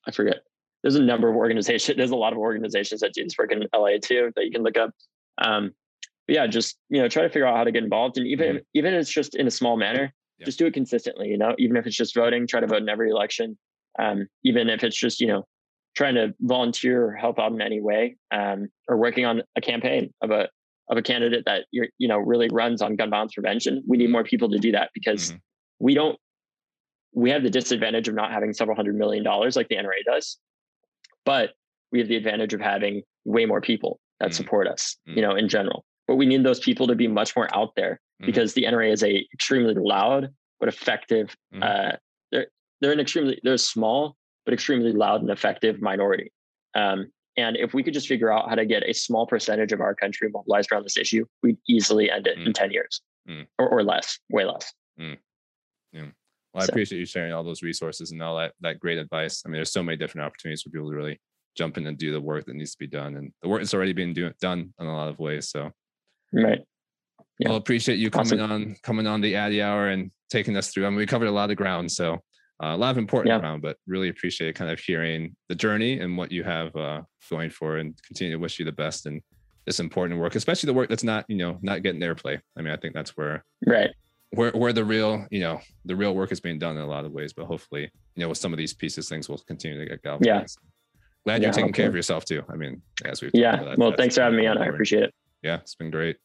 [0.08, 0.38] I forget.
[0.84, 1.98] There's a number of organizations.
[1.98, 4.64] There's a lot of organizations that do this work in LA too that you can
[4.64, 4.92] look up.
[5.40, 5.74] Um,
[6.28, 8.48] but yeah, just you know, try to figure out how to get involved, and even
[8.48, 8.58] mm-hmm.
[8.74, 10.46] even if it's just in a small manner, yeah.
[10.46, 11.28] just do it consistently.
[11.28, 13.58] You know, even if it's just voting, try to vote in every election.
[14.00, 15.46] Um, even if it's just you know
[15.96, 20.14] trying to volunteer or help out in any way, um, or working on a campaign
[20.22, 20.50] of a
[20.90, 23.84] of a candidate that you're you know really runs on gun violence prevention.
[23.88, 24.14] We need mm-hmm.
[24.14, 25.38] more people to do that because mm-hmm.
[25.80, 26.18] we don't.
[27.14, 30.38] We have the disadvantage of not having several hundred million dollars like the NRA does,
[31.26, 31.52] but
[31.92, 34.36] we have the advantage of having way more people that mm-hmm.
[34.36, 34.98] support us.
[35.06, 35.22] You mm-hmm.
[35.22, 38.00] know, in general but we need those people to be much more out there.
[38.26, 41.36] Because the NRA is a extremely loud but effective.
[41.54, 41.64] Mm-hmm.
[41.64, 41.96] Uh,
[42.32, 42.48] they're
[42.82, 44.16] they're an extremely they're small
[44.46, 46.32] but extremely loud and effective minority.
[46.74, 49.82] Um, and if we could just figure out how to get a small percentage of
[49.82, 52.48] our country mobilized around this issue, we'd easily end it mm.
[52.48, 53.46] in 10 years mm.
[53.60, 54.74] or, or less, way less.
[55.00, 55.18] Mm.
[55.92, 56.02] Yeah.
[56.54, 56.72] Well, I so.
[56.72, 59.44] appreciate you sharing all those resources and all that, that great advice.
[59.46, 61.20] I mean, there's so many different opportunities for people to really
[61.56, 63.18] jump in and do the work that needs to be done.
[63.18, 65.50] And the work is already being do- done in a lot of ways.
[65.50, 65.72] So
[66.34, 66.62] Right.
[67.40, 67.50] Yeah.
[67.50, 68.52] Well, appreciate you coming awesome.
[68.52, 70.86] on, coming on the Addy Hour and taking us through.
[70.86, 72.16] I mean, we covered a lot of ground, so
[72.64, 73.40] uh, a lot of important yeah.
[73.40, 77.52] ground, but really appreciate kind of hearing the journey and what you have uh, going
[77.52, 79.22] for, and continue to wish you the best and
[79.68, 82.40] this important work, especially the work that's not, you know, not getting airplay.
[82.58, 83.92] I mean, I think that's where, right,
[84.32, 87.06] where where the real, you know, the real work is being done in a lot
[87.06, 87.34] of ways.
[87.34, 90.58] But hopefully, you know, with some of these pieces, things will continue to get galvanized.
[90.64, 91.02] Yeah.
[91.26, 92.42] Glad you're taking care of yourself too.
[92.50, 93.76] I mean, as we yeah.
[93.78, 94.58] Well, thanks for having me on.
[94.58, 95.14] I appreciate it.
[95.44, 96.16] Yeah, it's been great.